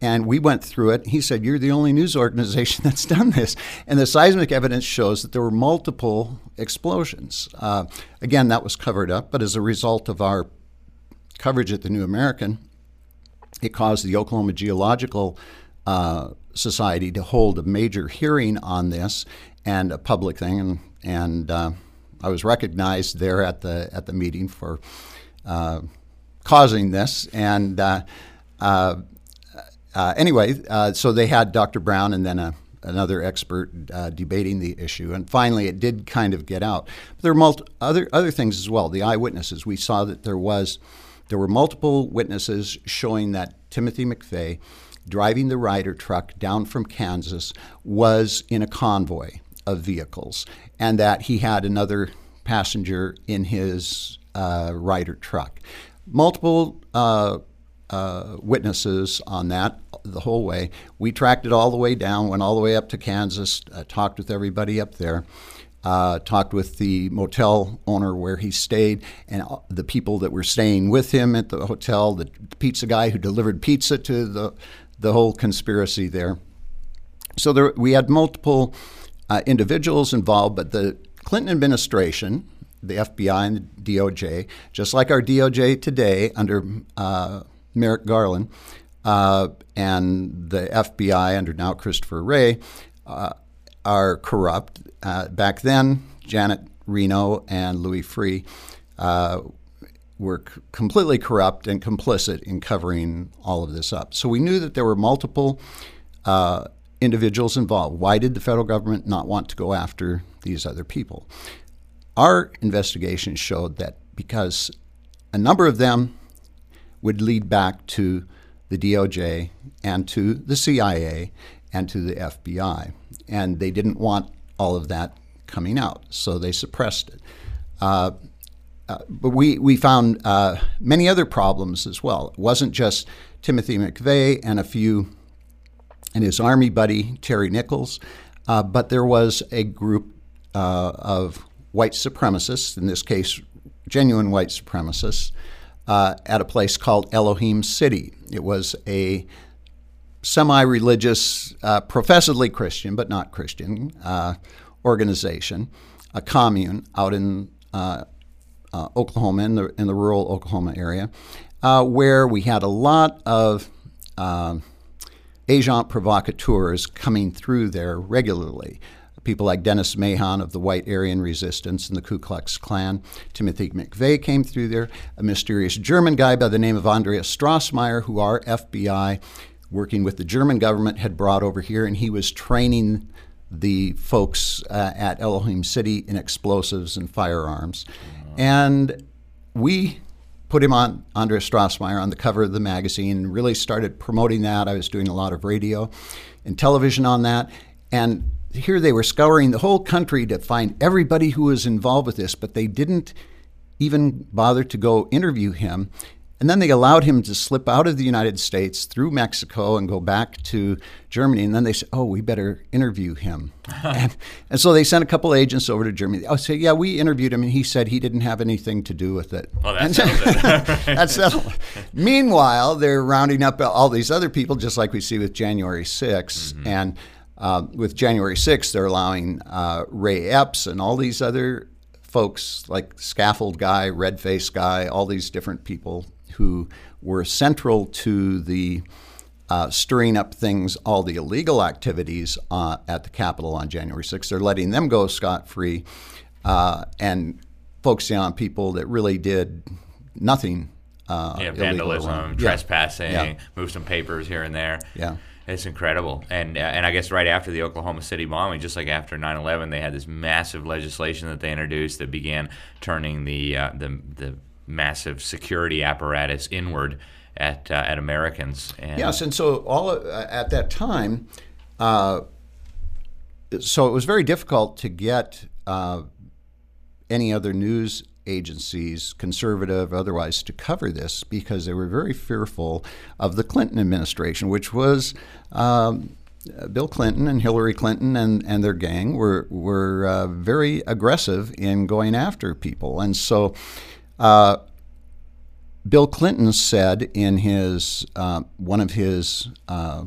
And 0.00 0.26
we 0.26 0.38
went 0.38 0.64
through 0.64 0.90
it. 0.90 1.06
He 1.06 1.20
said, 1.20 1.44
You're 1.44 1.58
the 1.58 1.70
only 1.70 1.92
news 1.92 2.16
organization 2.26 2.82
that's 2.82 3.04
done 3.04 3.30
this. 3.30 3.54
And 3.86 3.98
the 3.98 4.06
seismic 4.06 4.50
evidence 4.50 4.84
shows 4.84 5.22
that 5.22 5.32
there 5.32 5.42
were 5.42 5.50
multiple 5.50 6.40
explosions. 6.56 7.48
Uh, 7.54 7.84
again, 8.22 8.48
that 8.48 8.64
was 8.64 8.74
covered 8.74 9.10
up, 9.10 9.30
but 9.30 9.42
as 9.42 9.54
a 9.54 9.60
result 9.60 10.08
of 10.08 10.20
our 10.20 10.46
coverage 11.38 11.72
at 11.72 11.82
the 11.82 11.90
New 11.90 12.04
American, 12.04 12.58
it 13.60 13.74
caused 13.74 14.04
the 14.04 14.16
Oklahoma 14.16 14.54
Geological 14.54 15.38
uh, 15.86 16.30
Society 16.54 17.12
to 17.12 17.22
hold 17.22 17.58
a 17.58 17.62
major 17.62 18.08
hearing 18.08 18.58
on 18.58 18.90
this 18.90 19.24
and 19.64 19.92
a 19.92 19.98
public 19.98 20.38
thing, 20.38 20.58
and, 20.58 20.80
and 21.04 21.50
uh, 21.50 21.70
I 22.22 22.28
was 22.28 22.44
recognized 22.44 23.18
there 23.18 23.42
at 23.42 23.60
the 23.60 23.88
at 23.92 24.06
the 24.06 24.12
meeting 24.12 24.48
for 24.48 24.80
uh, 25.44 25.80
causing 26.44 26.90
this. 26.90 27.26
And 27.32 27.78
uh, 27.78 28.02
uh, 28.60 28.96
uh, 29.94 30.14
anyway, 30.16 30.54
so 30.94 31.12
they 31.12 31.26
had 31.26 31.52
Dr. 31.52 31.80
Brown 31.80 32.14
and 32.14 32.24
then 32.24 32.38
a, 32.38 32.54
another 32.82 33.22
expert 33.22 33.86
debating 34.14 34.58
the 34.58 34.74
issue, 34.78 35.12
and 35.12 35.28
finally 35.28 35.68
it 35.68 35.78
did 35.78 36.06
kind 36.06 36.34
of 36.34 36.46
get 36.46 36.62
out. 36.62 36.86
But 37.16 37.22
there 37.22 37.32
were 37.32 37.38
multi- 37.38 37.64
other 37.80 38.08
other 38.12 38.30
things 38.30 38.58
as 38.58 38.70
well. 38.70 38.88
The 38.88 39.02
eyewitnesses, 39.02 39.66
we 39.66 39.76
saw 39.76 40.04
that 40.04 40.22
there 40.22 40.38
was 40.38 40.78
there 41.28 41.38
were 41.38 41.48
multiple 41.48 42.08
witnesses 42.08 42.78
showing 42.84 43.32
that 43.32 43.54
Timothy 43.70 44.04
McVeigh 44.04 44.58
driving 45.08 45.48
the 45.48 45.56
Ryder 45.56 45.94
truck 45.94 46.38
down 46.38 46.64
from 46.64 46.84
Kansas 46.84 47.52
was 47.84 48.44
in 48.48 48.62
a 48.62 48.66
convoy 48.66 49.38
of 49.66 49.80
vehicles, 49.80 50.46
and 50.78 50.98
that 50.98 51.22
he 51.22 51.38
had 51.38 51.64
another 51.64 52.08
passenger 52.44 53.16
in 53.26 53.44
his 53.44 54.18
uh, 54.34 54.72
Ryder 54.74 55.14
truck. 55.14 55.60
Multiple 56.06 56.80
uh, 56.94 57.38
uh, 57.90 58.36
witnesses 58.40 59.20
on 59.26 59.48
that 59.48 59.78
the 60.04 60.20
whole 60.20 60.44
way. 60.44 60.70
We 60.98 61.12
tracked 61.12 61.46
it 61.46 61.52
all 61.52 61.70
the 61.70 61.76
way 61.76 61.94
down, 61.94 62.28
went 62.28 62.42
all 62.42 62.54
the 62.54 62.60
way 62.60 62.74
up 62.74 62.88
to 62.90 62.98
Kansas, 62.98 63.62
uh, 63.72 63.84
talked 63.86 64.18
with 64.18 64.30
everybody 64.30 64.80
up 64.80 64.96
there. 64.96 65.24
Uh, 65.84 66.20
talked 66.20 66.54
with 66.54 66.78
the 66.78 67.10
motel 67.10 67.80
owner 67.88 68.14
where 68.14 68.36
he 68.36 68.52
stayed 68.52 69.02
and 69.26 69.42
the 69.68 69.82
people 69.82 70.20
that 70.20 70.30
were 70.30 70.44
staying 70.44 70.90
with 70.90 71.10
him 71.10 71.34
at 71.34 71.48
the 71.48 71.66
hotel, 71.66 72.14
the 72.14 72.30
pizza 72.60 72.86
guy 72.86 73.10
who 73.10 73.18
delivered 73.18 73.60
pizza 73.60 73.98
to 73.98 74.24
the 74.26 74.54
the 74.96 75.12
whole 75.12 75.32
conspiracy 75.32 76.06
there. 76.06 76.38
So 77.36 77.52
there, 77.52 77.72
we 77.76 77.92
had 77.92 78.08
multiple 78.08 78.72
uh, 79.32 79.40
individuals 79.46 80.12
involved, 80.12 80.54
but 80.54 80.72
the 80.72 80.94
Clinton 81.24 81.50
administration, 81.50 82.46
the 82.82 82.96
FBI 82.96 83.46
and 83.46 83.70
the 83.78 83.96
DOJ, 83.96 84.46
just 84.72 84.92
like 84.92 85.10
our 85.10 85.22
DOJ 85.22 85.80
today 85.80 86.32
under 86.36 86.62
uh, 86.98 87.42
Merrick 87.74 88.04
Garland, 88.04 88.50
uh, 89.06 89.48
and 89.74 90.50
the 90.50 90.66
FBI 90.66 91.38
under 91.38 91.54
now 91.54 91.72
Christopher 91.72 92.22
Wray, 92.22 92.58
uh, 93.06 93.32
are 93.86 94.18
corrupt. 94.18 94.80
Uh, 95.02 95.28
back 95.28 95.62
then, 95.62 96.02
Janet 96.26 96.60
Reno 96.86 97.46
and 97.48 97.80
Louis 97.80 98.02
Freeh 98.02 98.44
uh, 98.98 99.40
were 100.18 100.44
c- 100.46 100.60
completely 100.72 101.16
corrupt 101.16 101.66
and 101.66 101.80
complicit 101.80 102.42
in 102.42 102.60
covering 102.60 103.32
all 103.42 103.64
of 103.64 103.72
this 103.72 103.94
up. 103.94 104.12
So 104.12 104.28
we 104.28 104.40
knew 104.40 104.58
that 104.60 104.74
there 104.74 104.84
were 104.84 104.94
multiple 104.94 105.58
uh, 106.26 106.66
individuals 107.02 107.56
involved. 107.56 107.98
Why 107.98 108.18
did 108.18 108.34
the 108.34 108.40
federal 108.40 108.64
government 108.64 109.06
not 109.06 109.26
want 109.26 109.48
to 109.50 109.56
go 109.56 109.74
after 109.74 110.22
these 110.42 110.64
other 110.64 110.84
people? 110.84 111.28
Our 112.16 112.52
investigation 112.60 113.36
showed 113.36 113.76
that 113.76 113.98
because 114.14 114.70
a 115.32 115.38
number 115.38 115.66
of 115.66 115.78
them 115.78 116.18
would 117.00 117.20
lead 117.20 117.48
back 117.48 117.86
to 117.88 118.26
the 118.68 118.78
DOJ 118.78 119.50
and 119.82 120.08
to 120.08 120.34
the 120.34 120.56
CIA 120.56 121.32
and 121.72 121.88
to 121.88 122.00
the 122.00 122.14
FBI. 122.14 122.92
And 123.28 123.58
they 123.58 123.70
didn't 123.70 123.98
want 123.98 124.30
all 124.58 124.76
of 124.76 124.88
that 124.88 125.16
coming 125.46 125.78
out, 125.78 126.04
so 126.10 126.38
they 126.38 126.52
suppressed 126.52 127.10
it. 127.10 127.20
Uh, 127.80 128.12
uh, 128.88 128.98
but 129.08 129.30
we, 129.30 129.58
we 129.58 129.76
found 129.76 130.20
uh, 130.24 130.56
many 130.80 131.08
other 131.08 131.24
problems 131.24 131.86
as 131.86 132.02
well. 132.02 132.28
It 132.28 132.38
wasn't 132.38 132.72
just 132.72 133.08
Timothy 133.40 133.78
McVeigh 133.78 134.40
and 134.42 134.60
a 134.60 134.64
few, 134.64 135.10
and 136.14 136.24
his 136.24 136.40
army 136.40 136.68
buddy, 136.68 137.18
Terry 137.18 137.50
Nichols, 137.50 138.00
uh, 138.48 138.62
but 138.62 138.88
there 138.88 139.04
was 139.04 139.42
a 139.52 139.64
group 139.64 140.14
uh, 140.54 140.92
of 140.94 141.46
white 141.72 141.92
supremacists, 141.92 142.76
in 142.76 142.86
this 142.86 143.02
case, 143.02 143.40
genuine 143.88 144.30
white 144.30 144.48
supremacists, 144.48 145.32
uh, 145.86 146.14
at 146.26 146.40
a 146.40 146.44
place 146.44 146.76
called 146.76 147.08
Elohim 147.12 147.62
City. 147.62 148.12
It 148.30 148.44
was 148.44 148.76
a 148.86 149.26
semi 150.22 150.60
religious, 150.62 151.54
uh, 151.62 151.80
professedly 151.80 152.48
Christian, 152.48 152.94
but 152.94 153.08
not 153.08 153.32
Christian, 153.32 153.92
uh, 154.04 154.34
organization, 154.84 155.68
a 156.14 156.20
commune 156.20 156.86
out 156.94 157.14
in 157.14 157.50
uh, 157.72 158.04
Oklahoma, 158.74 159.44
in 159.44 159.54
the, 159.54 159.74
in 159.78 159.86
the 159.86 159.94
rural 159.94 160.28
Oklahoma 160.28 160.74
area, 160.76 161.10
where 161.62 162.26
we 162.26 162.42
had 162.42 162.62
a 162.62 162.68
lot 162.68 163.20
of 163.26 163.68
agent 165.48 165.88
provocateurs 165.88 166.86
coming 166.86 167.30
through 167.30 167.70
there 167.70 167.98
regularly 167.98 168.80
people 169.24 169.46
like 169.46 169.62
Dennis 169.62 169.96
Mahon 169.96 170.40
of 170.40 170.52
the 170.52 170.58
White 170.58 170.88
Aryan 170.88 171.20
Resistance 171.20 171.88
and 171.88 171.96
the 171.96 172.02
Ku 172.02 172.18
Klux 172.18 172.58
Klan. 172.58 173.02
Timothy 173.32 173.70
McVeigh 173.70 174.22
came 174.22 174.44
through 174.44 174.68
there. 174.68 174.88
A 175.16 175.22
mysterious 175.22 175.76
German 175.76 176.16
guy 176.16 176.36
by 176.36 176.48
the 176.48 176.58
name 176.58 176.76
of 176.76 176.86
Andreas 176.86 177.34
Strassmeir, 177.34 178.04
who 178.04 178.18
our 178.18 178.40
FBI, 178.40 179.20
working 179.70 180.04
with 180.04 180.16
the 180.16 180.24
German 180.24 180.58
government, 180.58 180.98
had 180.98 181.16
brought 181.16 181.42
over 181.42 181.60
here, 181.60 181.86
and 181.86 181.96
he 181.96 182.10
was 182.10 182.32
training 182.32 183.08
the 183.50 183.92
folks 183.92 184.62
uh, 184.70 184.92
at 184.96 185.20
Elohim 185.20 185.62
City 185.62 186.04
in 186.08 186.16
explosives 186.16 186.96
and 186.96 187.10
firearms. 187.10 187.84
And 188.38 189.06
we 189.54 190.00
put 190.52 190.62
him 190.62 190.74
on 190.74 191.02
Andreas 191.16 191.48
Strassmeir 191.48 191.98
on 191.98 192.10
the 192.10 192.14
cover 192.14 192.42
of 192.42 192.52
the 192.52 192.60
magazine, 192.60 193.26
really 193.28 193.54
started 193.54 193.98
promoting 193.98 194.42
that. 194.42 194.68
I 194.68 194.74
was 194.74 194.86
doing 194.86 195.08
a 195.08 195.14
lot 195.14 195.32
of 195.32 195.44
radio 195.44 195.88
and 196.44 196.58
television 196.58 197.06
on 197.06 197.22
that. 197.22 197.50
And 197.90 198.30
here 198.52 198.78
they 198.78 198.92
were 198.92 199.02
scouring 199.02 199.52
the 199.52 199.60
whole 199.60 199.80
country 199.80 200.26
to 200.26 200.38
find 200.38 200.76
everybody 200.78 201.30
who 201.30 201.44
was 201.44 201.64
involved 201.64 202.06
with 202.06 202.16
this, 202.16 202.34
but 202.34 202.52
they 202.52 202.66
didn't 202.66 203.14
even 203.78 204.26
bother 204.30 204.62
to 204.62 204.76
go 204.76 205.08
interview 205.10 205.52
him. 205.52 205.88
And 206.42 206.50
then 206.50 206.58
they 206.58 206.70
allowed 206.70 207.04
him 207.04 207.22
to 207.22 207.36
slip 207.36 207.68
out 207.68 207.86
of 207.86 207.96
the 207.96 208.02
United 208.02 208.40
States 208.40 208.86
through 208.86 209.12
Mexico 209.12 209.76
and 209.76 209.88
go 209.88 210.00
back 210.00 210.42
to 210.42 210.76
Germany. 211.08 211.44
And 211.44 211.54
then 211.54 211.62
they 211.62 211.72
said, 211.72 211.88
"Oh, 211.92 212.02
we 212.02 212.20
better 212.20 212.64
interview 212.72 213.14
him." 213.14 213.52
and, 213.84 214.16
and, 214.50 214.58
so 214.60 214.72
they 214.72 214.82
sent 214.82 215.04
a 215.04 215.06
couple 215.06 215.34
agents 215.34 215.70
over 215.70 215.84
to 215.84 215.92
Germany. 215.92 216.26
I 216.26 216.34
say, 216.34 216.54
"Yeah, 216.56 216.72
we 216.72 216.98
interviewed 216.98 217.32
him, 217.32 217.44
and 217.44 217.52
he 217.52 217.62
said 217.62 217.86
he 217.86 218.00
didn't 218.00 218.22
have 218.22 218.40
anything 218.40 218.82
to 218.82 218.92
do 218.92 219.14
with 219.14 219.32
it." 219.32 219.50
Well, 219.62 219.74
that 219.74 219.94
settles 219.94 220.20
it. 220.26 220.86
that's 220.96 221.14
settled. 221.14 221.56
Meanwhile, 221.92 222.74
they're 222.74 223.04
rounding 223.04 223.44
up 223.44 223.60
all 223.60 223.88
these 223.88 224.10
other 224.10 224.28
people, 224.28 224.56
just 224.56 224.76
like 224.76 224.92
we 224.92 225.00
see 225.00 225.20
with 225.20 225.32
January 225.32 225.84
6th, 225.84 226.54
mm-hmm. 226.54 226.66
and 226.66 226.98
uh, 227.38 227.66
with 227.72 227.94
January 227.94 228.34
6th, 228.34 228.72
they're 228.72 228.86
allowing 228.86 229.40
uh, 229.42 229.84
Ray 229.90 230.28
Epps 230.28 230.66
and 230.66 230.80
all 230.80 230.96
these 230.96 231.22
other 231.22 231.68
folks, 232.02 232.64
like 232.68 232.98
Scaffold 232.98 233.58
Guy, 233.58 233.90
Red 233.90 234.18
Face 234.18 234.50
Guy, 234.50 234.88
all 234.88 235.06
these 235.06 235.30
different 235.30 235.62
people 235.62 236.04
who 236.32 236.68
were 237.00 237.24
central 237.24 237.86
to 237.86 238.40
the 238.40 238.82
uh, 239.48 239.68
stirring 239.68 240.16
up 240.16 240.34
things, 240.34 240.76
all 240.76 241.02
the 241.02 241.16
illegal 241.16 241.62
activities 241.62 242.38
uh, 242.50 242.78
at 242.88 243.04
the 243.04 243.10
Capitol 243.10 243.54
on 243.54 243.68
January 243.68 244.02
6th. 244.02 244.30
They're 244.30 244.40
letting 244.40 244.70
them 244.70 244.88
go 244.88 245.06
scot 245.06 245.46
free 245.46 245.84
uh, 246.44 246.84
and 246.98 247.38
focusing 247.82 248.16
on 248.16 248.32
people 248.32 248.72
that 248.72 248.86
really 248.86 249.18
did 249.18 249.62
nothing. 250.14 250.70
Uh, 251.08 251.36
yeah, 251.38 251.50
vandalism, 251.50 252.36
trespassing, 252.38 253.12
yeah. 253.12 253.34
move 253.54 253.70
some 253.70 253.84
papers 253.84 254.26
here 254.26 254.42
and 254.42 254.54
there. 254.54 254.78
Yeah. 254.94 255.16
It's 255.46 255.66
incredible, 255.66 256.24
and 256.30 256.56
uh, 256.56 256.60
and 256.60 256.86
I 256.86 256.92
guess 256.92 257.10
right 257.10 257.26
after 257.26 257.50
the 257.50 257.62
Oklahoma 257.62 258.00
City 258.00 258.24
bombing, 258.24 258.60
just 258.60 258.76
like 258.76 258.86
after 258.86 259.18
9/11, 259.18 259.70
they 259.70 259.80
had 259.80 259.92
this 259.92 260.06
massive 260.06 260.64
legislation 260.64 261.28
that 261.28 261.40
they 261.40 261.50
introduced 261.50 261.98
that 261.98 262.12
began 262.12 262.48
turning 262.80 263.24
the 263.24 263.56
uh, 263.56 263.70
the 263.74 264.00
the 264.14 264.36
massive 264.66 265.22
security 265.22 265.82
apparatus 265.82 266.48
inward 266.50 266.98
at 267.36 267.70
uh, 267.70 267.74
at 267.74 267.98
Americans. 267.98 268.74
And 268.78 268.98
yes, 268.98 269.20
and 269.20 269.32
so 269.32 269.56
all 269.58 269.90
uh, 269.90 270.26
at 270.28 270.50
that 270.50 270.70
time, 270.70 271.28
uh, 271.78 272.22
so 273.60 273.86
it 273.86 273.92
was 273.92 274.04
very 274.04 274.22
difficult 274.22 274.76
to 274.78 274.88
get 274.88 275.46
uh, 275.66 276.02
any 277.10 277.32
other 277.32 277.52
news 277.52 278.04
agencies, 278.26 279.12
conservative, 279.14 279.92
otherwise, 279.92 280.42
to 280.44 280.52
cover 280.52 280.90
this 280.92 281.24
because 281.24 281.66
they 281.66 281.74
were 281.74 281.88
very 281.88 282.12
fearful 282.12 282.84
of 283.18 283.36
the 283.36 283.42
Clinton 283.42 283.78
administration, 283.78 284.48
which 284.48 284.72
was 284.72 285.12
um, 285.50 286.16
Bill 286.72 286.88
Clinton 286.88 287.28
and 287.28 287.42
Hillary 287.42 287.74
Clinton 287.74 288.16
and, 288.16 288.44
and 288.46 288.62
their 288.62 288.72
gang 288.72 289.16
were 289.16 289.46
were 289.50 290.06
uh, 290.06 290.26
very 290.26 290.82
aggressive 290.86 291.54
in 291.58 291.86
going 291.86 292.14
after 292.14 292.54
people, 292.54 293.00
and 293.00 293.16
so. 293.16 293.54
Uh, 294.22 294.58
Bill 295.86 296.06
Clinton 296.06 296.52
said 296.52 297.10
in 297.12 297.38
his 297.38 298.06
uh, 298.14 298.42
one 298.56 298.80
of 298.80 298.92
his 298.92 299.48
uh, 299.66 300.04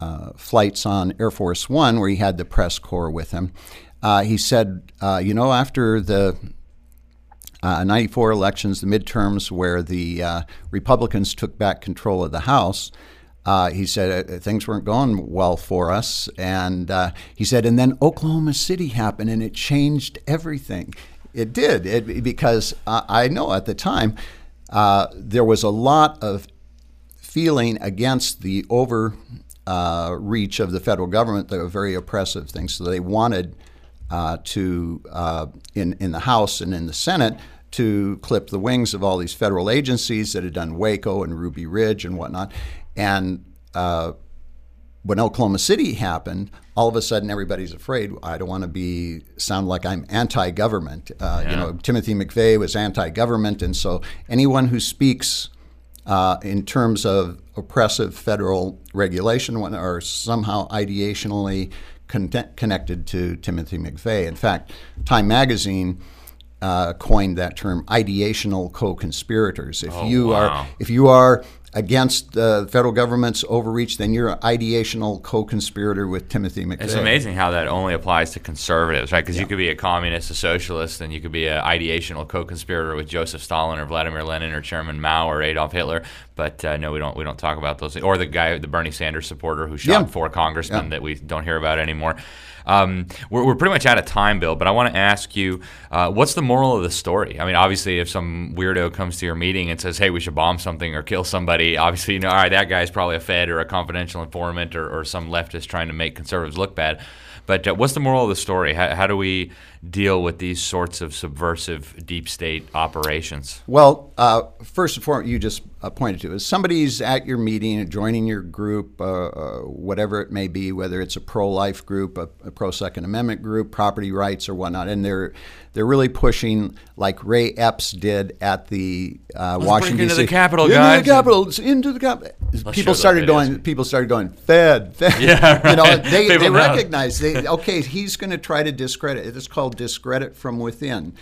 uh, 0.00 0.32
flights 0.36 0.84
on 0.84 1.14
Air 1.20 1.30
Force 1.30 1.68
One, 1.68 2.00
where 2.00 2.08
he 2.08 2.16
had 2.16 2.38
the 2.38 2.44
press 2.44 2.80
corps 2.80 3.08
with 3.10 3.30
him, 3.30 3.52
uh, 4.02 4.24
he 4.24 4.36
said, 4.36 4.92
"You 5.00 5.32
know, 5.32 5.52
after 5.52 6.00
the 6.00 6.36
uh, 7.62 7.84
94 7.84 8.32
elections, 8.32 8.80
the 8.80 8.86
midterms, 8.86 9.50
where 9.50 9.82
the 9.82 10.22
uh, 10.22 10.42
Republicans 10.70 11.34
took 11.34 11.56
back 11.56 11.80
control 11.80 12.24
of 12.24 12.32
the 12.32 12.40
House. 12.40 12.90
Uh, 13.44 13.70
he 13.70 13.86
said 13.86 14.30
uh, 14.30 14.38
things 14.38 14.66
weren't 14.68 14.84
going 14.84 15.30
well 15.30 15.56
for 15.56 15.90
us. 15.90 16.28
And 16.38 16.90
uh, 16.90 17.12
he 17.34 17.44
said, 17.44 17.66
and 17.66 17.78
then 17.78 17.98
Oklahoma 18.00 18.54
City 18.54 18.88
happened 18.88 19.30
and 19.30 19.42
it 19.42 19.54
changed 19.54 20.18
everything. 20.26 20.94
It 21.34 21.52
did, 21.52 21.86
it, 21.86 22.22
because 22.22 22.74
I 22.86 23.28
know 23.28 23.52
at 23.52 23.64
the 23.64 23.74
time 23.74 24.16
uh, 24.68 25.06
there 25.14 25.44
was 25.44 25.62
a 25.62 25.70
lot 25.70 26.22
of 26.22 26.46
feeling 27.16 27.80
against 27.80 28.42
the 28.42 28.66
overreach 28.68 30.60
of 30.60 30.72
the 30.72 30.80
federal 30.80 31.06
government 31.06 31.48
that 31.48 31.58
were 31.58 31.68
very 31.68 31.94
oppressive 31.94 32.50
things. 32.50 32.74
So 32.74 32.84
they 32.84 33.00
wanted 33.00 33.56
uh, 34.10 34.36
to 34.44 35.02
uh, 35.10 35.46
in 35.74 35.94
in 35.94 36.12
the 36.12 36.20
House 36.20 36.60
and 36.60 36.74
in 36.74 36.86
the 36.86 36.92
Senate 36.92 37.38
to 37.72 38.18
clip 38.18 38.50
the 38.50 38.58
wings 38.58 38.92
of 38.92 39.02
all 39.02 39.16
these 39.16 39.32
federal 39.32 39.70
agencies 39.70 40.34
that 40.34 40.44
had 40.44 40.52
done 40.52 40.76
Waco 40.76 41.22
and 41.22 41.38
Ruby 41.40 41.64
Ridge 41.64 42.04
and 42.04 42.18
whatnot. 42.18 42.52
And 42.94 43.46
uh, 43.74 44.12
when 45.02 45.18
Oklahoma 45.18 45.58
City 45.58 45.94
happened, 45.94 46.50
all 46.76 46.88
of 46.88 46.96
a 46.96 47.02
sudden 47.02 47.30
everybody's 47.30 47.72
afraid. 47.72 48.12
I 48.22 48.38
don't 48.38 48.48
want 48.48 48.62
to 48.62 48.68
be 48.68 49.22
sound 49.36 49.68
like 49.68 49.84
I'm 49.84 50.06
anti-government. 50.08 51.10
Uh, 51.20 51.42
yeah. 51.42 51.50
You 51.50 51.56
know, 51.56 51.72
Timothy 51.82 52.14
McVeigh 52.14 52.58
was 52.58 52.76
anti-government, 52.76 53.62
and 53.62 53.76
so 53.76 54.00
anyone 54.28 54.68
who 54.68 54.78
speaks 54.78 55.48
uh, 56.06 56.36
in 56.42 56.64
terms 56.64 57.04
of 57.04 57.40
oppressive 57.56 58.14
federal 58.14 58.80
regulation 58.94 59.56
or 59.56 60.00
somehow 60.00 60.68
ideationally 60.68 61.72
con- 62.08 62.30
connected 62.56 63.06
to 63.08 63.36
Timothy 63.36 63.78
McVeigh. 63.78 64.26
In 64.26 64.36
fact, 64.36 64.72
Time 65.04 65.28
Magazine. 65.28 66.00
Uh, 66.60 66.92
coined 66.92 67.36
that 67.36 67.56
term 67.56 67.84
ideational 67.86 68.72
co-conspirators. 68.72 69.82
If 69.82 69.92
oh, 69.92 70.06
you 70.06 70.28
wow. 70.28 70.34
are 70.34 70.66
if 70.78 70.88
you 70.88 71.08
are 71.08 71.42
against 71.74 72.32
the 72.32 72.68
federal 72.70 72.92
government's 72.92 73.44
overreach, 73.48 73.96
then 73.96 74.12
you're 74.12 74.28
an 74.28 74.38
ideational 74.40 75.22
co-conspirator 75.22 76.06
with 76.06 76.28
Timothy 76.28 76.64
McVeigh. 76.64 76.82
It's 76.82 76.94
amazing 76.94 77.34
how 77.34 77.50
that 77.52 77.66
only 77.66 77.94
applies 77.94 78.32
to 78.32 78.40
conservatives, 78.40 79.10
right? 79.10 79.24
Because 79.24 79.36
yeah. 79.36 79.42
you 79.42 79.48
could 79.48 79.58
be 79.58 79.68
a 79.68 79.74
communist, 79.74 80.30
a 80.30 80.34
socialist, 80.34 81.00
and 81.00 81.12
you 81.12 81.20
could 81.20 81.32
be 81.32 81.46
an 81.46 81.62
ideational 81.62 82.28
co-conspirator 82.28 82.94
with 82.94 83.08
Joseph 83.08 83.42
Stalin 83.42 83.78
or 83.78 83.86
Vladimir 83.86 84.22
Lenin 84.22 84.52
or 84.52 84.60
Chairman 84.60 85.00
Mao 85.00 85.30
or 85.30 85.42
Adolf 85.42 85.72
Hitler. 85.72 86.02
But 86.34 86.64
uh, 86.64 86.76
no, 86.76 86.92
we 86.92 86.98
don't. 86.98 87.16
We 87.16 87.24
don't 87.24 87.38
talk 87.38 87.58
about 87.58 87.78
those. 87.78 87.96
Or 87.96 88.16
the 88.16 88.26
guy, 88.26 88.58
the 88.58 88.66
Bernie 88.66 88.90
Sanders 88.90 89.26
supporter 89.26 89.66
who 89.66 89.76
shot 89.76 89.92
yeah. 89.92 90.06
four 90.06 90.28
congressmen 90.30 90.84
yeah. 90.84 90.90
that 90.90 91.02
we 91.02 91.14
don't 91.14 91.44
hear 91.44 91.56
about 91.56 91.78
anymore. 91.78 92.16
Um, 92.66 93.06
we're, 93.30 93.44
we're, 93.44 93.54
pretty 93.54 93.72
much 93.72 93.86
out 93.86 93.98
of 93.98 94.04
time, 94.04 94.38
Bill, 94.38 94.54
but 94.54 94.68
I 94.68 94.70
want 94.70 94.92
to 94.92 94.98
ask 94.98 95.34
you 95.34 95.60
uh, 95.90 96.10
what's 96.10 96.34
the 96.34 96.42
moral 96.42 96.76
of 96.76 96.82
the 96.82 96.90
story? 96.90 97.40
I 97.40 97.44
mean, 97.44 97.56
obviously, 97.56 97.98
if 97.98 98.08
some 98.08 98.54
weirdo 98.56 98.92
comes 98.94 99.18
to 99.18 99.26
your 99.26 99.34
meeting 99.34 99.70
and 99.70 99.80
says, 99.80 99.98
hey, 99.98 100.10
we 100.10 100.20
should 100.20 100.34
bomb 100.34 100.58
something 100.58 100.94
or 100.94 101.02
kill 101.02 101.24
somebody, 101.24 101.76
obviously, 101.76 102.14
you 102.14 102.20
know, 102.20 102.28
all 102.28 102.36
right, 102.36 102.50
that 102.50 102.68
guy's 102.68 102.90
probably 102.90 103.16
a 103.16 103.20
Fed 103.20 103.48
or 103.48 103.60
a 103.60 103.64
confidential 103.64 104.22
informant 104.22 104.76
or, 104.76 104.88
or 104.88 105.04
some 105.04 105.28
leftist 105.28 105.66
trying 105.66 105.88
to 105.88 105.94
make 105.94 106.14
conservatives 106.14 106.56
look 106.56 106.74
bad. 106.74 107.00
But 107.46 107.66
uh, 107.66 107.74
what's 107.74 107.92
the 107.92 108.00
moral 108.00 108.22
of 108.22 108.28
the 108.28 108.36
story? 108.36 108.74
How, 108.74 108.94
how, 108.94 109.06
do 109.06 109.16
we 109.16 109.50
deal 109.88 110.22
with 110.22 110.38
these 110.38 110.62
sorts 110.62 111.00
of 111.00 111.12
subversive 111.14 112.06
deep 112.06 112.28
state 112.28 112.68
operations? 112.72 113.62
Well, 113.66 114.12
uh, 114.16 114.42
first 114.62 114.96
and 114.96 115.04
foremost, 115.04 115.28
you 115.28 115.40
just 115.40 115.62
uh, 115.82 115.90
pointed 115.90 116.20
to 116.20 116.32
is 116.32 116.46
somebody's 116.46 117.00
at 117.00 117.26
your 117.26 117.38
meeting, 117.38 117.88
joining 117.88 118.26
your 118.26 118.40
group, 118.40 119.00
uh, 119.00 119.26
uh, 119.26 119.58
whatever 119.62 120.20
it 120.20 120.30
may 120.30 120.46
be, 120.46 120.70
whether 120.70 121.00
it's 121.00 121.16
a 121.16 121.20
pro-life 121.20 121.84
group, 121.84 122.16
a, 122.16 122.28
a 122.44 122.50
pro-Second 122.52 123.04
Amendment 123.04 123.42
group, 123.42 123.72
property 123.72 124.12
rights 124.12 124.48
or 124.48 124.54
whatnot, 124.54 124.88
and 124.88 125.04
they're 125.04 125.32
they're 125.72 125.86
really 125.86 126.08
pushing 126.08 126.76
like 126.96 127.24
Ray 127.24 127.52
Epps 127.52 127.92
did 127.92 128.36
at 128.40 128.68
the 128.68 129.18
uh, 129.34 129.58
Washington 129.60 130.00
into 130.00 130.14
the. 130.14 130.26
Capitol, 130.26 130.66
into 130.66 130.76
guys. 130.76 131.02
the 131.02 131.10
Capitol, 131.10 131.48
into 131.60 131.92
the 131.92 132.00
Capitol. 132.00 132.72
People 132.72 132.94
started 132.94 133.26
going. 133.26 133.60
People 133.60 133.84
started 133.84 134.08
going. 134.08 134.28
Fed, 134.30 134.94
Fed. 134.94 135.12
Yeah, 135.22 135.70
You 135.70 135.76
know, 135.76 135.96
they, 135.96 136.36
they 136.36 136.50
recognize 136.50 137.18
they 137.18 137.46
okay. 137.46 137.80
He's 137.80 138.16
going 138.16 138.30
to 138.30 138.38
try 138.38 138.62
to 138.62 138.70
discredit. 138.70 139.34
It's 139.34 139.48
called 139.48 139.76
discredit 139.76 140.36
from 140.36 140.58
within. 140.58 141.14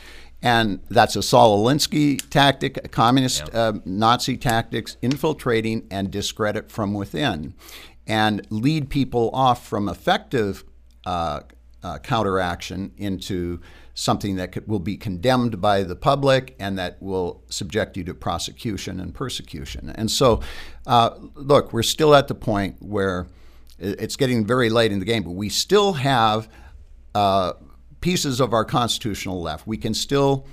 And 0.42 0.80
that's 0.88 1.16
a 1.16 1.22
Saul 1.22 1.62
Alinsky 1.62 2.18
tactic, 2.30 2.78
a 2.82 2.88
communist 2.88 3.54
uh, 3.54 3.74
Nazi 3.84 4.36
tactics, 4.36 4.96
infiltrating 5.02 5.86
and 5.90 6.10
discredit 6.10 6.70
from 6.70 6.94
within, 6.94 7.54
and 8.06 8.46
lead 8.50 8.88
people 8.88 9.30
off 9.34 9.66
from 9.66 9.88
effective 9.88 10.64
uh, 11.04 11.40
uh, 11.82 11.98
counteraction 11.98 12.92
into 12.96 13.60
something 13.94 14.36
that 14.36 14.52
could, 14.52 14.66
will 14.66 14.78
be 14.78 14.96
condemned 14.96 15.60
by 15.60 15.82
the 15.82 15.96
public 15.96 16.56
and 16.58 16.78
that 16.78 17.00
will 17.02 17.42
subject 17.48 17.96
you 17.96 18.04
to 18.04 18.14
prosecution 18.14 18.98
and 19.00 19.14
persecution. 19.14 19.90
And 19.94 20.10
so, 20.10 20.40
uh, 20.86 21.10
look, 21.34 21.72
we're 21.72 21.82
still 21.82 22.14
at 22.14 22.28
the 22.28 22.34
point 22.34 22.76
where 22.80 23.26
it's 23.78 24.16
getting 24.16 24.46
very 24.46 24.70
late 24.70 24.92
in 24.92 24.98
the 24.98 25.04
game, 25.04 25.22
but 25.22 25.32
we 25.32 25.48
still 25.48 25.94
have 25.94 26.48
uh, 27.14 27.52
pieces 28.00 28.40
of 28.40 28.52
our 28.52 28.64
constitutional 28.64 29.40
left. 29.40 29.66
We 29.66 29.76
can 29.76 29.94
still 29.94 30.46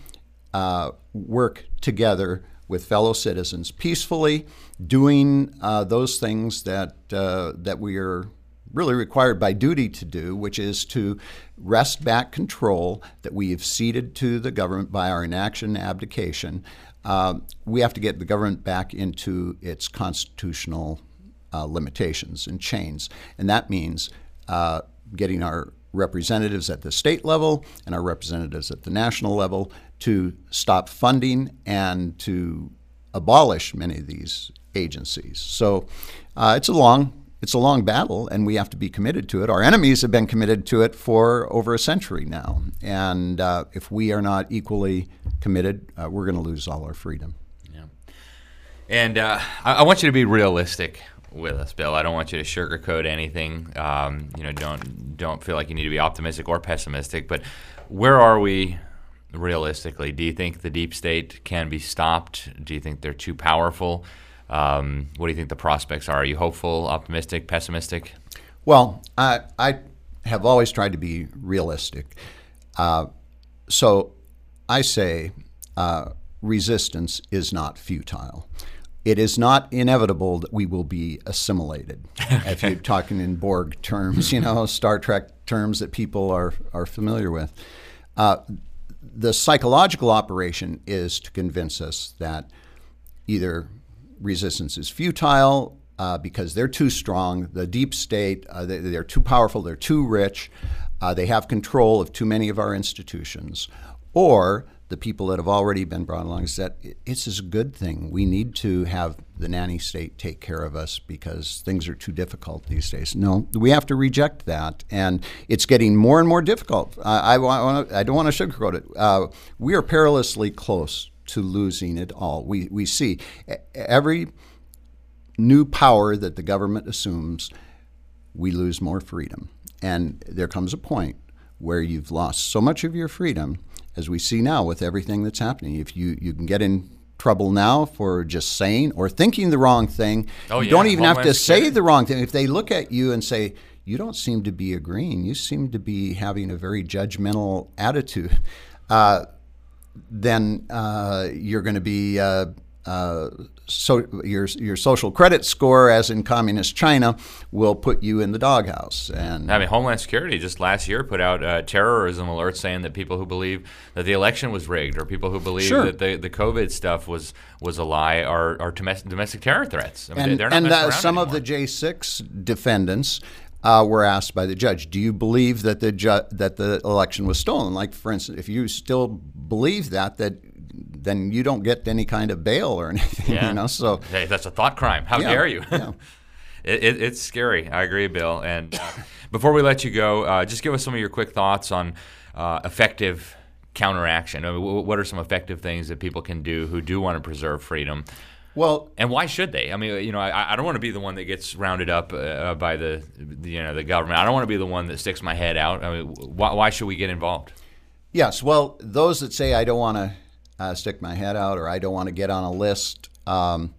uh, 0.54 0.92
work 1.14 1.66
together 1.82 2.44
with 2.68 2.86
fellow 2.86 3.14
citizens 3.14 3.72
peacefully, 3.72 4.46
doing 4.86 5.54
uh, 5.62 5.84
those 5.86 6.18
things 6.18 6.64
that 6.64 6.96
uh, 7.14 7.54
that 7.56 7.80
we 7.80 7.98
are 7.98 8.30
really 8.74 8.94
required 8.94 9.40
by 9.40 9.54
duty 9.54 9.88
to 9.88 10.04
do, 10.04 10.36
which 10.36 10.60
is 10.60 10.84
to 10.84 11.18
wrest 11.58 12.04
back 12.04 12.34
control 12.34 13.02
that 13.22 13.34
we 13.34 13.52
have 13.52 13.64
ceded 13.64 14.14
to 14.14 14.40
the 14.40 14.52
government 14.52 14.92
by 14.92 15.10
our 15.10 15.24
inaction 15.24 15.78
abdication. 15.78 16.64
Uh, 17.06 17.36
we 17.66 17.80
have 17.80 17.94
to 17.94 18.02
get 18.02 18.20
the 18.20 18.26
government 18.26 18.64
back 18.66 18.94
into 18.94 19.56
its 19.62 19.88
constitutional 19.88 21.00
uh, 21.54 21.64
limitations 21.64 22.46
and 22.46 22.60
chains, 22.60 23.10
and 23.38 23.50
that 23.50 23.70
means 23.70 24.10
getting 25.16 25.42
our 25.42 25.72
representatives 25.94 26.70
at 26.70 26.82
the 26.82 26.92
state 26.92 27.26
level 27.26 27.66
and 27.86 27.96
our 27.96 28.02
representatives 28.02 28.72
at 28.72 28.84
the 28.84 28.90
national 28.90 29.36
level 29.36 29.72
to 30.00 30.34
stop 30.52 30.90
funding 30.90 31.58
and 31.66 32.18
to 32.20 32.72
abolish 33.14 33.74
many 33.74 33.98
of 33.98 34.08
these 34.08 34.52
agencies. 34.76 35.40
So 35.40 35.86
uh, 36.36 36.54
it's 36.58 36.68
a 36.68 36.74
long 36.74 37.14
it's 37.40 37.54
a 37.54 37.60
long 37.60 37.86
battle, 37.86 38.28
and 38.28 38.48
we 38.48 38.56
have 38.56 38.70
to 38.72 38.78
be 38.78 38.90
committed 38.90 39.30
to 39.30 39.44
it. 39.44 39.50
Our 39.50 39.62
enemies 39.62 40.02
have 40.02 40.10
been 40.10 40.26
committed 40.26 40.66
to 40.68 40.82
it 40.82 40.96
for 40.96 41.52
over 41.54 41.76
a 41.76 41.80
century 41.80 42.26
now, 42.26 42.64
and 42.82 43.40
uh, 43.40 43.66
if 43.74 43.92
we 43.92 44.12
are 44.12 44.24
not 44.24 44.48
equally 44.50 45.08
committed, 45.40 45.92
uh, 45.96 46.10
we're 46.10 46.26
going 46.26 46.36
to 46.36 46.42
lose 46.42 46.68
all 46.68 46.84
our 46.84 46.96
freedom. 46.96 47.36
Yeah. 47.72 47.84
And 48.90 49.20
uh, 49.20 49.40
I, 49.64 49.76
I 49.76 49.84
want 49.84 50.02
you 50.02 50.08
to 50.08 50.14
be 50.14 50.26
realistic 50.26 51.04
with 51.32 51.56
us, 51.56 51.74
Bill. 51.74 51.94
I 51.94 52.02
don't 52.02 52.14
want 52.14 52.32
you 52.32 52.42
to 52.42 52.44
sugarcoat 52.44 53.06
anything. 53.06 53.72
Um, 53.76 54.30
you 54.38 54.44
know, 54.44 54.52
don't 54.52 55.18
don't 55.18 55.44
feel 55.44 55.56
like 55.56 55.70
you 55.70 55.76
need 55.76 55.84
to 55.84 55.90
be 55.90 56.00
optimistic 56.00 56.48
or 56.48 56.60
pessimistic. 56.60 57.28
But 57.28 57.42
where 57.88 58.20
are 58.20 58.40
we 58.40 58.78
realistically? 59.34 60.12
Do 60.12 60.24
you 60.24 60.34
think 60.34 60.62
the 60.62 60.70
deep 60.70 60.94
state 60.94 61.44
can 61.44 61.70
be 61.70 61.80
stopped? 61.80 62.50
Do 62.64 62.74
you 62.74 62.80
think 62.80 63.02
they're 63.02 63.14
too 63.14 63.36
powerful? 63.36 64.06
Um, 64.50 65.10
what 65.18 65.28
do 65.28 65.32
you 65.32 65.36
think 65.36 65.50
the 65.50 65.56
prospects 65.56 66.08
are? 66.08 66.18
Are 66.18 66.26
you 66.26 66.38
hopeful, 66.38 66.88
optimistic, 66.88 67.48
pessimistic? 67.48 68.14
Well, 68.66 69.02
I, 69.18 69.42
I 69.60 69.80
have 70.26 70.46
always 70.46 70.72
tried 70.72 70.94
to 70.94 70.98
be 70.98 71.28
realistic. 71.36 72.16
Uh, 72.78 73.08
so 73.70 74.14
I 74.70 74.82
say 74.82 75.32
uh, 75.76 76.12
resistance 76.42 77.22
is 77.32 77.52
not 77.52 77.78
futile. 77.78 78.48
It 79.08 79.20
is 79.20 79.38
not 79.38 79.72
inevitable 79.72 80.40
that 80.40 80.52
we 80.52 80.66
will 80.66 80.84
be 80.84 81.22
assimilated. 81.26 82.04
if 82.20 82.62
you're 82.62 82.76
talking 82.76 83.22
in 83.22 83.38
Borg 83.38 83.82
terms, 83.82 84.34
you 84.34 84.42
know, 84.42 84.66
Star 84.66 85.00
Trek 85.00 85.46
terms 85.46 85.80
that 85.80 85.94
people 85.94 86.30
are, 86.30 86.54
are 86.74 86.86
familiar 86.86 87.32
with. 87.32 87.54
Uh, 88.18 88.40
the 89.02 89.32
psychological 89.32 90.12
operation 90.12 90.82
is 90.86 91.22
to 91.22 91.32
convince 91.32 91.80
us 91.80 92.16
that 92.20 92.50
either 93.28 93.70
resistance 94.20 94.78
is 94.78 94.90
futile 94.90 95.78
uh, 95.98 96.18
because 96.18 96.54
they're 96.54 96.68
too 96.68 96.90
strong, 96.90 97.48
the 97.54 97.66
deep 97.66 97.96
state, 97.96 98.46
uh, 98.50 98.66
they, 98.66 98.80
they're 98.80 99.06
too 99.06 99.22
powerful, 99.22 99.62
they're 99.62 99.78
too 99.78 100.06
rich, 100.06 100.52
uh, 101.00 101.14
they 101.14 101.28
have 101.28 101.48
control 101.48 102.02
of 102.02 102.12
too 102.12 102.26
many 102.26 102.50
of 102.50 102.60
our 102.60 102.76
institutions, 102.76 103.70
or 104.14 104.66
the 104.90 104.98
people 104.98 105.28
that 105.28 105.38
have 105.38 105.48
already 105.48 105.84
been 105.84 106.06
brought 106.06 106.26
along 106.26 106.44
is 106.44 106.56
that 106.56 106.78
it- 106.82 106.98
it's 107.06 107.40
a 107.40 107.42
good 107.44 107.76
thing. 107.76 108.10
We 108.10 108.26
need 108.26 108.56
to 108.56 108.86
have 108.86 109.18
the 109.38 109.50
nanny 109.50 109.78
state 109.80 110.18
take 110.18 110.40
care 110.40 110.64
of 110.64 110.76
us 110.76 111.00
because 111.00 111.62
things 111.66 111.88
are 111.88 111.96
too 111.96 112.12
difficult 112.12 112.68
these 112.68 112.90
days. 112.90 113.16
No, 113.16 113.48
we 113.54 113.70
have 113.72 113.86
to 113.88 113.96
reject 113.96 114.46
that, 114.46 114.84
and 114.90 115.24
it's 115.50 115.66
getting 115.66 115.96
more 115.96 116.20
and 116.20 116.28
more 116.28 116.42
difficult. 116.42 116.98
I, 117.04 117.36
I, 117.36 117.38
want, 117.38 117.92
I 117.92 118.04
don't 118.04 118.16
want 118.16 118.34
to 118.34 118.48
sugarcoat 118.48 118.76
it. 118.76 118.86
Uh, 118.96 119.28
we 119.60 119.74
are 119.76 119.82
perilously 119.82 120.52
close 120.52 121.12
to 121.28 121.42
losing 121.42 121.98
it 121.98 122.12
all. 122.14 122.46
We, 122.46 122.70
we 122.72 122.86
see 122.86 123.20
every 123.76 124.30
new 125.38 125.66
power 125.66 126.16
that 126.16 126.36
the 126.36 126.44
government 126.44 126.88
assumes, 126.88 127.50
we 128.34 128.52
lose 128.52 128.82
more 128.82 129.02
freedom. 129.02 129.50
And 129.82 130.24
there 130.28 130.48
comes 130.48 130.74
a 130.74 130.78
point 130.78 131.18
where 131.60 131.82
you've 131.82 132.12
lost 132.12 132.48
so 132.48 132.62
much 132.62 132.84
of 132.84 132.96
your 132.96 133.08
freedom, 133.08 133.58
as 133.98 134.10
we 134.10 134.20
see 134.20 134.42
now 134.42 134.64
with 134.64 134.82
everything 134.82 135.24
that's 135.24 135.40
happening. 135.40 135.76
If 135.76 135.98
you, 135.98 136.18
you 136.22 136.34
can 136.34 136.46
get 136.46 136.62
in 136.62 136.90
trouble 137.18 137.52
now 137.52 137.86
for 137.86 138.24
just 138.24 138.56
saying 138.56 138.92
or 138.94 139.10
thinking 139.10 139.50
the 139.50 139.58
wrong 139.58 139.88
thing, 139.88 140.30
Oh, 140.52 140.60
you 140.60 140.68
yeah, 140.68 140.72
don't 140.72 140.88
even 140.88 141.04
have 141.04 141.24
to 141.24 141.34
say 141.34 141.70
the 141.70 141.82
wrong 141.82 142.06
thing. 142.06 142.20
If 142.20 142.32
they 142.32 142.46
look 142.48 142.72
at 142.72 142.92
you 142.92 143.12
and 143.12 143.24
say, 143.24 143.56
you 143.84 143.98
don't 143.98 144.16
seem 144.16 144.44
to 144.44 144.52
be 144.52 144.74
agreeing, 144.74 145.24
you 145.24 145.34
seem 145.34 145.72
to 145.72 145.80
be 145.80 146.14
having 146.14 146.52
a 146.52 146.58
very 146.58 146.84
judgmental 146.84 147.70
attitude, 147.78 148.38
uh, 148.90 149.26
then 150.12 150.68
uh, 150.70 151.30
you're 151.34 151.62
going 151.64 151.76
to 151.76 151.82
be 151.82 152.20
uh, 152.20 152.48
uh, 152.86 153.30
so 153.68 154.08
your 154.24 154.46
your 154.46 154.76
social 154.76 155.12
credit 155.12 155.46
score, 155.46 155.90
as 155.90 156.10
in 156.10 156.24
communist 156.24 156.76
China, 156.76 157.18
will 157.52 157.76
put 157.76 158.02
you 158.02 158.20
in 158.22 158.32
the 158.32 158.40
doghouse. 158.40 159.10
And 159.10 159.52
I 159.52 159.60
mean, 159.60 159.68
Homeland 159.68 160.00
Security 160.00 160.38
just 160.40 160.60
last 160.60 160.88
year 160.88 161.04
put 161.04 161.20
out 161.22 161.44
uh, 161.44 161.62
terrorism 161.64 162.28
alerts 162.28 162.58
saying 162.58 162.82
that 162.84 162.94
people 162.94 163.18
who 163.18 163.26
believe 163.26 163.70
that 163.94 164.04
the 164.04 164.14
election 164.14 164.52
was 164.52 164.68
rigged 164.68 164.98
or 164.98 165.06
people 165.06 165.32
who 165.32 165.40
believe 165.40 165.68
Sure. 165.68 165.86
that 165.86 166.00
the, 166.00 166.16
the 166.16 166.30
COVID 166.30 166.72
stuff 166.72 167.08
was 167.08 167.34
was 167.62 167.78
a 167.78 167.84
lie 167.84 168.22
are, 168.24 168.62
are 168.62 168.72
domestic, 168.72 169.10
domestic 169.10 169.42
terror 169.42 169.66
threats. 169.66 170.10
I 170.10 170.14
mean, 170.14 170.30
and, 170.30 170.40
they're 170.40 170.50
not 170.50 170.58
and 170.58 170.68
uh, 170.68 170.92
some 170.92 171.18
of 171.18 171.32
the 171.32 171.42
J6 171.42 172.44
defendants 172.46 173.20
uh, 173.64 173.84
were 173.88 174.04
asked 174.04 174.34
by 174.36 174.46
the 174.46 174.56
judge, 174.56 174.90
"Do 174.90 175.00
you 175.00 175.12
believe 175.12 175.64
that 175.64 175.80
the 175.80 175.92
ju- 175.92 176.22
that 176.32 176.58
the 176.58 176.80
election 176.86 177.26
was 177.26 177.40
stolen?" 177.40 177.74
Like, 177.74 177.94
for 177.94 178.12
instance, 178.12 178.40
if 178.40 178.48
you 178.48 178.68
still 178.68 179.08
believe 179.08 179.90
that, 179.90 180.18
that 180.18 180.57
then 180.78 181.32
you 181.32 181.44
don't 181.44 181.64
get 181.64 181.88
any 181.88 182.06
kind 182.06 182.32
of 182.32 182.44
bail 182.44 182.70
or 182.70 182.90
anything. 182.92 183.36
Yeah. 183.36 183.48
You 183.50 183.54
know, 183.54 183.68
so 183.68 183.98
Hey, 184.12 184.26
that's 184.26 184.46
a 184.46 184.52
thought 184.52 184.78
crime. 184.78 185.06
How 185.06 185.20
Yeah, 185.20 185.30
dare 185.30 185.48
you? 185.48 185.64
yeah. 185.72 185.92
it, 186.64 186.84
it, 186.84 187.02
it's 187.02 187.22
scary. 187.22 187.70
I 187.70 187.84
agree, 187.84 188.08
Bill. 188.08 188.40
And 188.42 188.76
uh, 188.76 188.80
before 189.32 189.54
we 189.54 189.62
let 189.62 189.84
you 189.84 189.92
go, 189.92 190.24
uh, 190.24 190.46
just 190.46 190.64
give 190.64 190.74
us 190.74 190.84
some 190.84 190.94
of 190.94 191.00
your 191.00 191.10
quick 191.10 191.32
thoughts 191.34 191.72
on 191.72 191.94
uh, 192.36 192.60
effective 192.64 193.36
counteraction. 193.74 194.46
I 194.46 194.52
mean, 194.52 194.62
wh- 194.62 194.86
what 194.86 195.00
are 195.00 195.06
some 195.06 195.20
effective 195.20 195.62
things 195.62 195.88
that 195.88 196.00
people 196.00 196.22
can 196.22 196.42
do 196.44 196.68
who 196.68 196.82
do 196.82 197.00
want 197.02 197.16
to 197.18 197.22
preserve 197.22 197.64
freedom? 197.64 198.06
well, 198.56 198.90
And 198.98 199.12
why 199.12 199.28
should 199.28 199.52
they? 199.52 199.72
I 199.72 199.78
mean, 199.78 200.04
you 200.04 200.12
know, 200.12 200.20
I, 200.20 200.54
I 200.54 200.56
don't 200.56 200.66
want 200.66 200.76
to 200.78 200.80
be 200.80 200.90
the 200.90 201.00
one 201.00 201.14
that 201.16 201.26
gets 201.26 201.56
rounded 201.56 201.92
up 201.92 202.12
uh, 202.12 202.56
by 202.56 202.76
the, 202.76 203.04
the, 203.16 203.52
you 203.52 203.62
know, 203.62 203.76
the 203.76 203.84
government. 203.84 204.20
I 204.20 204.26
don't 204.26 204.34
want 204.34 204.44
to 204.44 204.48
be 204.48 204.58
the 204.58 204.66
one 204.66 204.88
that 204.88 204.98
sticks 204.98 205.22
my 205.22 205.36
head 205.36 205.58
out. 205.58 205.84
I 205.84 205.92
mean, 206.02 206.08
why, 206.16 206.54
why 206.54 206.70
should 206.72 206.88
we 206.88 206.96
get 206.96 207.12
involved? 207.12 207.54
Yes. 208.14 208.42
Well, 208.42 208.78
those 208.80 209.20
that 209.20 209.32
say 209.32 209.54
I 209.54 209.64
don't 209.64 209.78
want 209.78 209.98
to 209.98 210.12
uh, 210.60 210.74
stick 210.74 211.02
my 211.02 211.16
head 211.16 211.36
out 211.36 211.58
or 211.58 211.68
I 211.68 211.80
don't 211.80 211.94
want 211.94 212.08
to 212.08 212.14
get 212.14 212.30
on 212.30 212.44
a 212.44 212.52
list 212.52 213.10
um, 213.26 213.74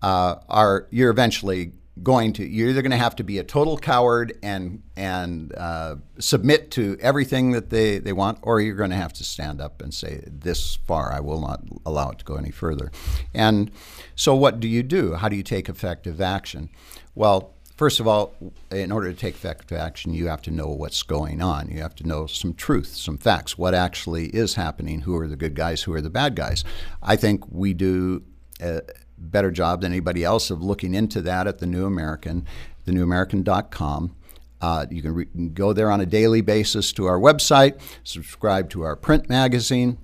uh, 0.00 0.36
are 0.48 0.88
you're 0.90 1.10
eventually 1.10 1.72
going 2.02 2.32
to 2.32 2.46
you're 2.46 2.70
either 2.70 2.80
going 2.80 2.90
to 2.90 2.96
have 2.96 3.16
to 3.16 3.24
be 3.24 3.38
a 3.38 3.44
total 3.44 3.76
coward 3.76 4.36
and 4.42 4.82
and 4.96 5.54
uh, 5.56 5.96
submit 6.18 6.70
to 6.70 6.96
everything 7.00 7.52
that 7.52 7.70
they, 7.70 7.98
they 7.98 8.12
want, 8.12 8.38
or 8.42 8.60
you're 8.60 8.74
going 8.74 8.90
to 8.90 8.96
have 8.96 9.12
to 9.12 9.24
stand 9.24 9.60
up 9.60 9.82
and 9.82 9.92
say 9.92 10.24
this 10.26 10.76
far 10.76 11.12
I 11.12 11.20
will 11.20 11.40
not 11.40 11.62
allow 11.84 12.10
it 12.10 12.18
to 12.18 12.24
go 12.24 12.36
any 12.36 12.50
further. 12.50 12.90
And 13.34 13.70
so, 14.14 14.34
what 14.34 14.60
do 14.60 14.68
you 14.68 14.82
do? 14.82 15.14
How 15.14 15.28
do 15.28 15.36
you 15.36 15.42
take 15.42 15.68
effective 15.68 16.20
action? 16.20 16.70
Well, 17.14 17.54
First 17.82 17.98
of 17.98 18.06
all, 18.06 18.32
in 18.70 18.92
order 18.92 19.12
to 19.12 19.18
take 19.18 19.34
effective 19.34 19.76
action, 19.76 20.14
you 20.14 20.28
have 20.28 20.40
to 20.42 20.52
know 20.52 20.68
what's 20.68 21.02
going 21.02 21.42
on. 21.42 21.68
You 21.68 21.80
have 21.80 21.96
to 21.96 22.06
know 22.06 22.28
some 22.28 22.54
truth, 22.54 22.94
some 22.94 23.18
facts, 23.18 23.58
what 23.58 23.74
actually 23.74 24.26
is 24.26 24.54
happening, 24.54 25.00
who 25.00 25.16
are 25.16 25.26
the 25.26 25.34
good 25.34 25.56
guys, 25.56 25.82
who 25.82 25.92
are 25.92 26.00
the 26.00 26.08
bad 26.08 26.36
guys. 26.36 26.62
I 27.02 27.16
think 27.16 27.42
we 27.50 27.74
do 27.74 28.22
a 28.60 28.82
better 29.18 29.50
job 29.50 29.80
than 29.80 29.90
anybody 29.90 30.22
else 30.22 30.48
of 30.48 30.62
looking 30.62 30.94
into 30.94 31.20
that 31.22 31.48
at 31.48 31.58
the 31.58 31.66
New 31.66 31.84
American, 31.84 32.46
thenewamerican.com. 32.86 34.14
Uh, 34.60 34.86
you 34.88 35.02
can, 35.02 35.14
re- 35.14 35.48
go 35.52 35.72
there 35.72 35.90
on 35.90 36.00
a 36.00 36.06
daily 36.06 36.40
basis 36.40 36.92
to 36.92 37.06
our 37.06 37.18
website, 37.18 37.80
subscribe 38.04 38.70
to 38.70 38.82
our 38.82 38.94
print 38.94 39.28
magazine. 39.28 39.98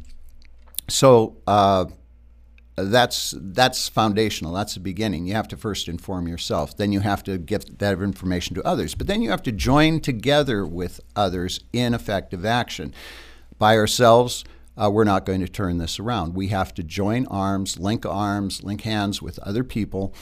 So 0.88 1.37
uh, 1.47 1.85
that's 2.85 3.35
that's 3.37 3.88
foundational. 3.88 4.53
That's 4.53 4.75
the 4.75 4.81
beginning. 4.81 5.27
You 5.27 5.35
have 5.35 5.49
to 5.49 5.57
first 5.57 5.88
inform 5.88 6.29
yourself. 6.29 6.77
Then 6.77 6.93
you 6.93 7.01
have 7.01 7.23
to 7.25 7.38
give 7.38 7.79
that 7.79 8.01
information 8.01 8.55
to 8.57 8.67
others. 8.67 8.95
But 8.95 9.07
then 9.07 9.23
you 9.23 9.31
have 9.31 9.43
to 9.45 9.53
join 9.53 10.01
together 10.01 10.67
with 10.67 11.01
others 11.17 11.61
in 11.73 11.95
effective 11.95 12.45
action. 12.45 12.95
By 13.59 13.77
ourselves, 13.77 14.45
uh, 14.77 14.91
we're 14.91 15.05
not 15.05 15.27
going 15.27 15.41
to 15.41 15.49
turn 15.49 15.79
this 15.79 15.99
around. 15.99 16.35
We 16.35 16.49
have 16.49 16.73
to 16.75 16.83
join 16.83 17.27
arms, 17.27 17.79
link 17.79 18.07
arms, 18.07 18.62
link 18.62 18.83
hands 18.83 19.21
with 19.21 19.38
other 19.41 19.64
people, 19.64 20.14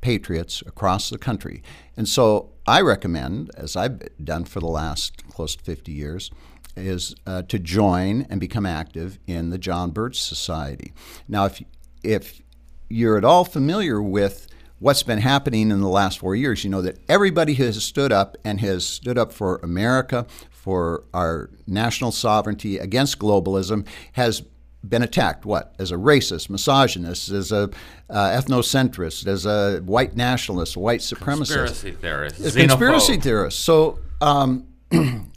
patriots 0.00 0.62
across 0.66 1.10
the 1.10 1.18
country. 1.18 1.62
And 1.96 2.08
so 2.08 2.50
I 2.66 2.80
recommend, 2.80 3.50
as 3.56 3.74
I've 3.74 4.00
done 4.22 4.44
for 4.44 4.60
the 4.60 4.66
last 4.66 5.26
close 5.28 5.56
to 5.56 5.64
50 5.64 5.90
years, 5.90 6.30
is 6.76 7.14
uh, 7.26 7.42
to 7.42 7.58
join 7.58 8.26
and 8.30 8.40
become 8.40 8.66
active 8.66 9.18
in 9.26 9.50
the 9.50 9.58
John 9.58 9.90
Birch 9.90 10.20
Society. 10.20 10.92
Now, 11.28 11.46
if 11.46 11.62
if 12.02 12.42
you're 12.88 13.16
at 13.16 13.24
all 13.24 13.44
familiar 13.44 14.02
with 14.02 14.48
what's 14.78 15.02
been 15.02 15.18
happening 15.18 15.70
in 15.70 15.80
the 15.80 15.88
last 15.88 16.18
four 16.18 16.34
years, 16.34 16.64
you 16.64 16.70
know 16.70 16.82
that 16.82 16.98
everybody 17.08 17.54
who 17.54 17.64
has 17.64 17.82
stood 17.82 18.12
up 18.12 18.36
and 18.44 18.60
has 18.60 18.84
stood 18.84 19.16
up 19.16 19.32
for 19.32 19.60
America, 19.62 20.26
for 20.50 21.04
our 21.14 21.50
national 21.66 22.12
sovereignty 22.12 22.78
against 22.78 23.18
globalism, 23.18 23.86
has 24.12 24.42
been 24.86 25.02
attacked. 25.02 25.46
What? 25.46 25.74
As 25.78 25.92
a 25.92 25.96
racist, 25.96 26.50
misogynist, 26.50 27.30
as 27.30 27.52
a 27.52 27.70
uh, 28.10 28.30
ethnocentrist, 28.30 29.26
as 29.26 29.46
a 29.46 29.78
white 29.80 30.16
nationalist, 30.16 30.76
white 30.76 31.00
supremacist, 31.00 31.54
conspiracy 31.54 31.92
theorist, 31.92 32.56
conspiracy 32.56 33.16
theorist. 33.18 33.60
So. 33.60 33.98
Um, 34.20 34.66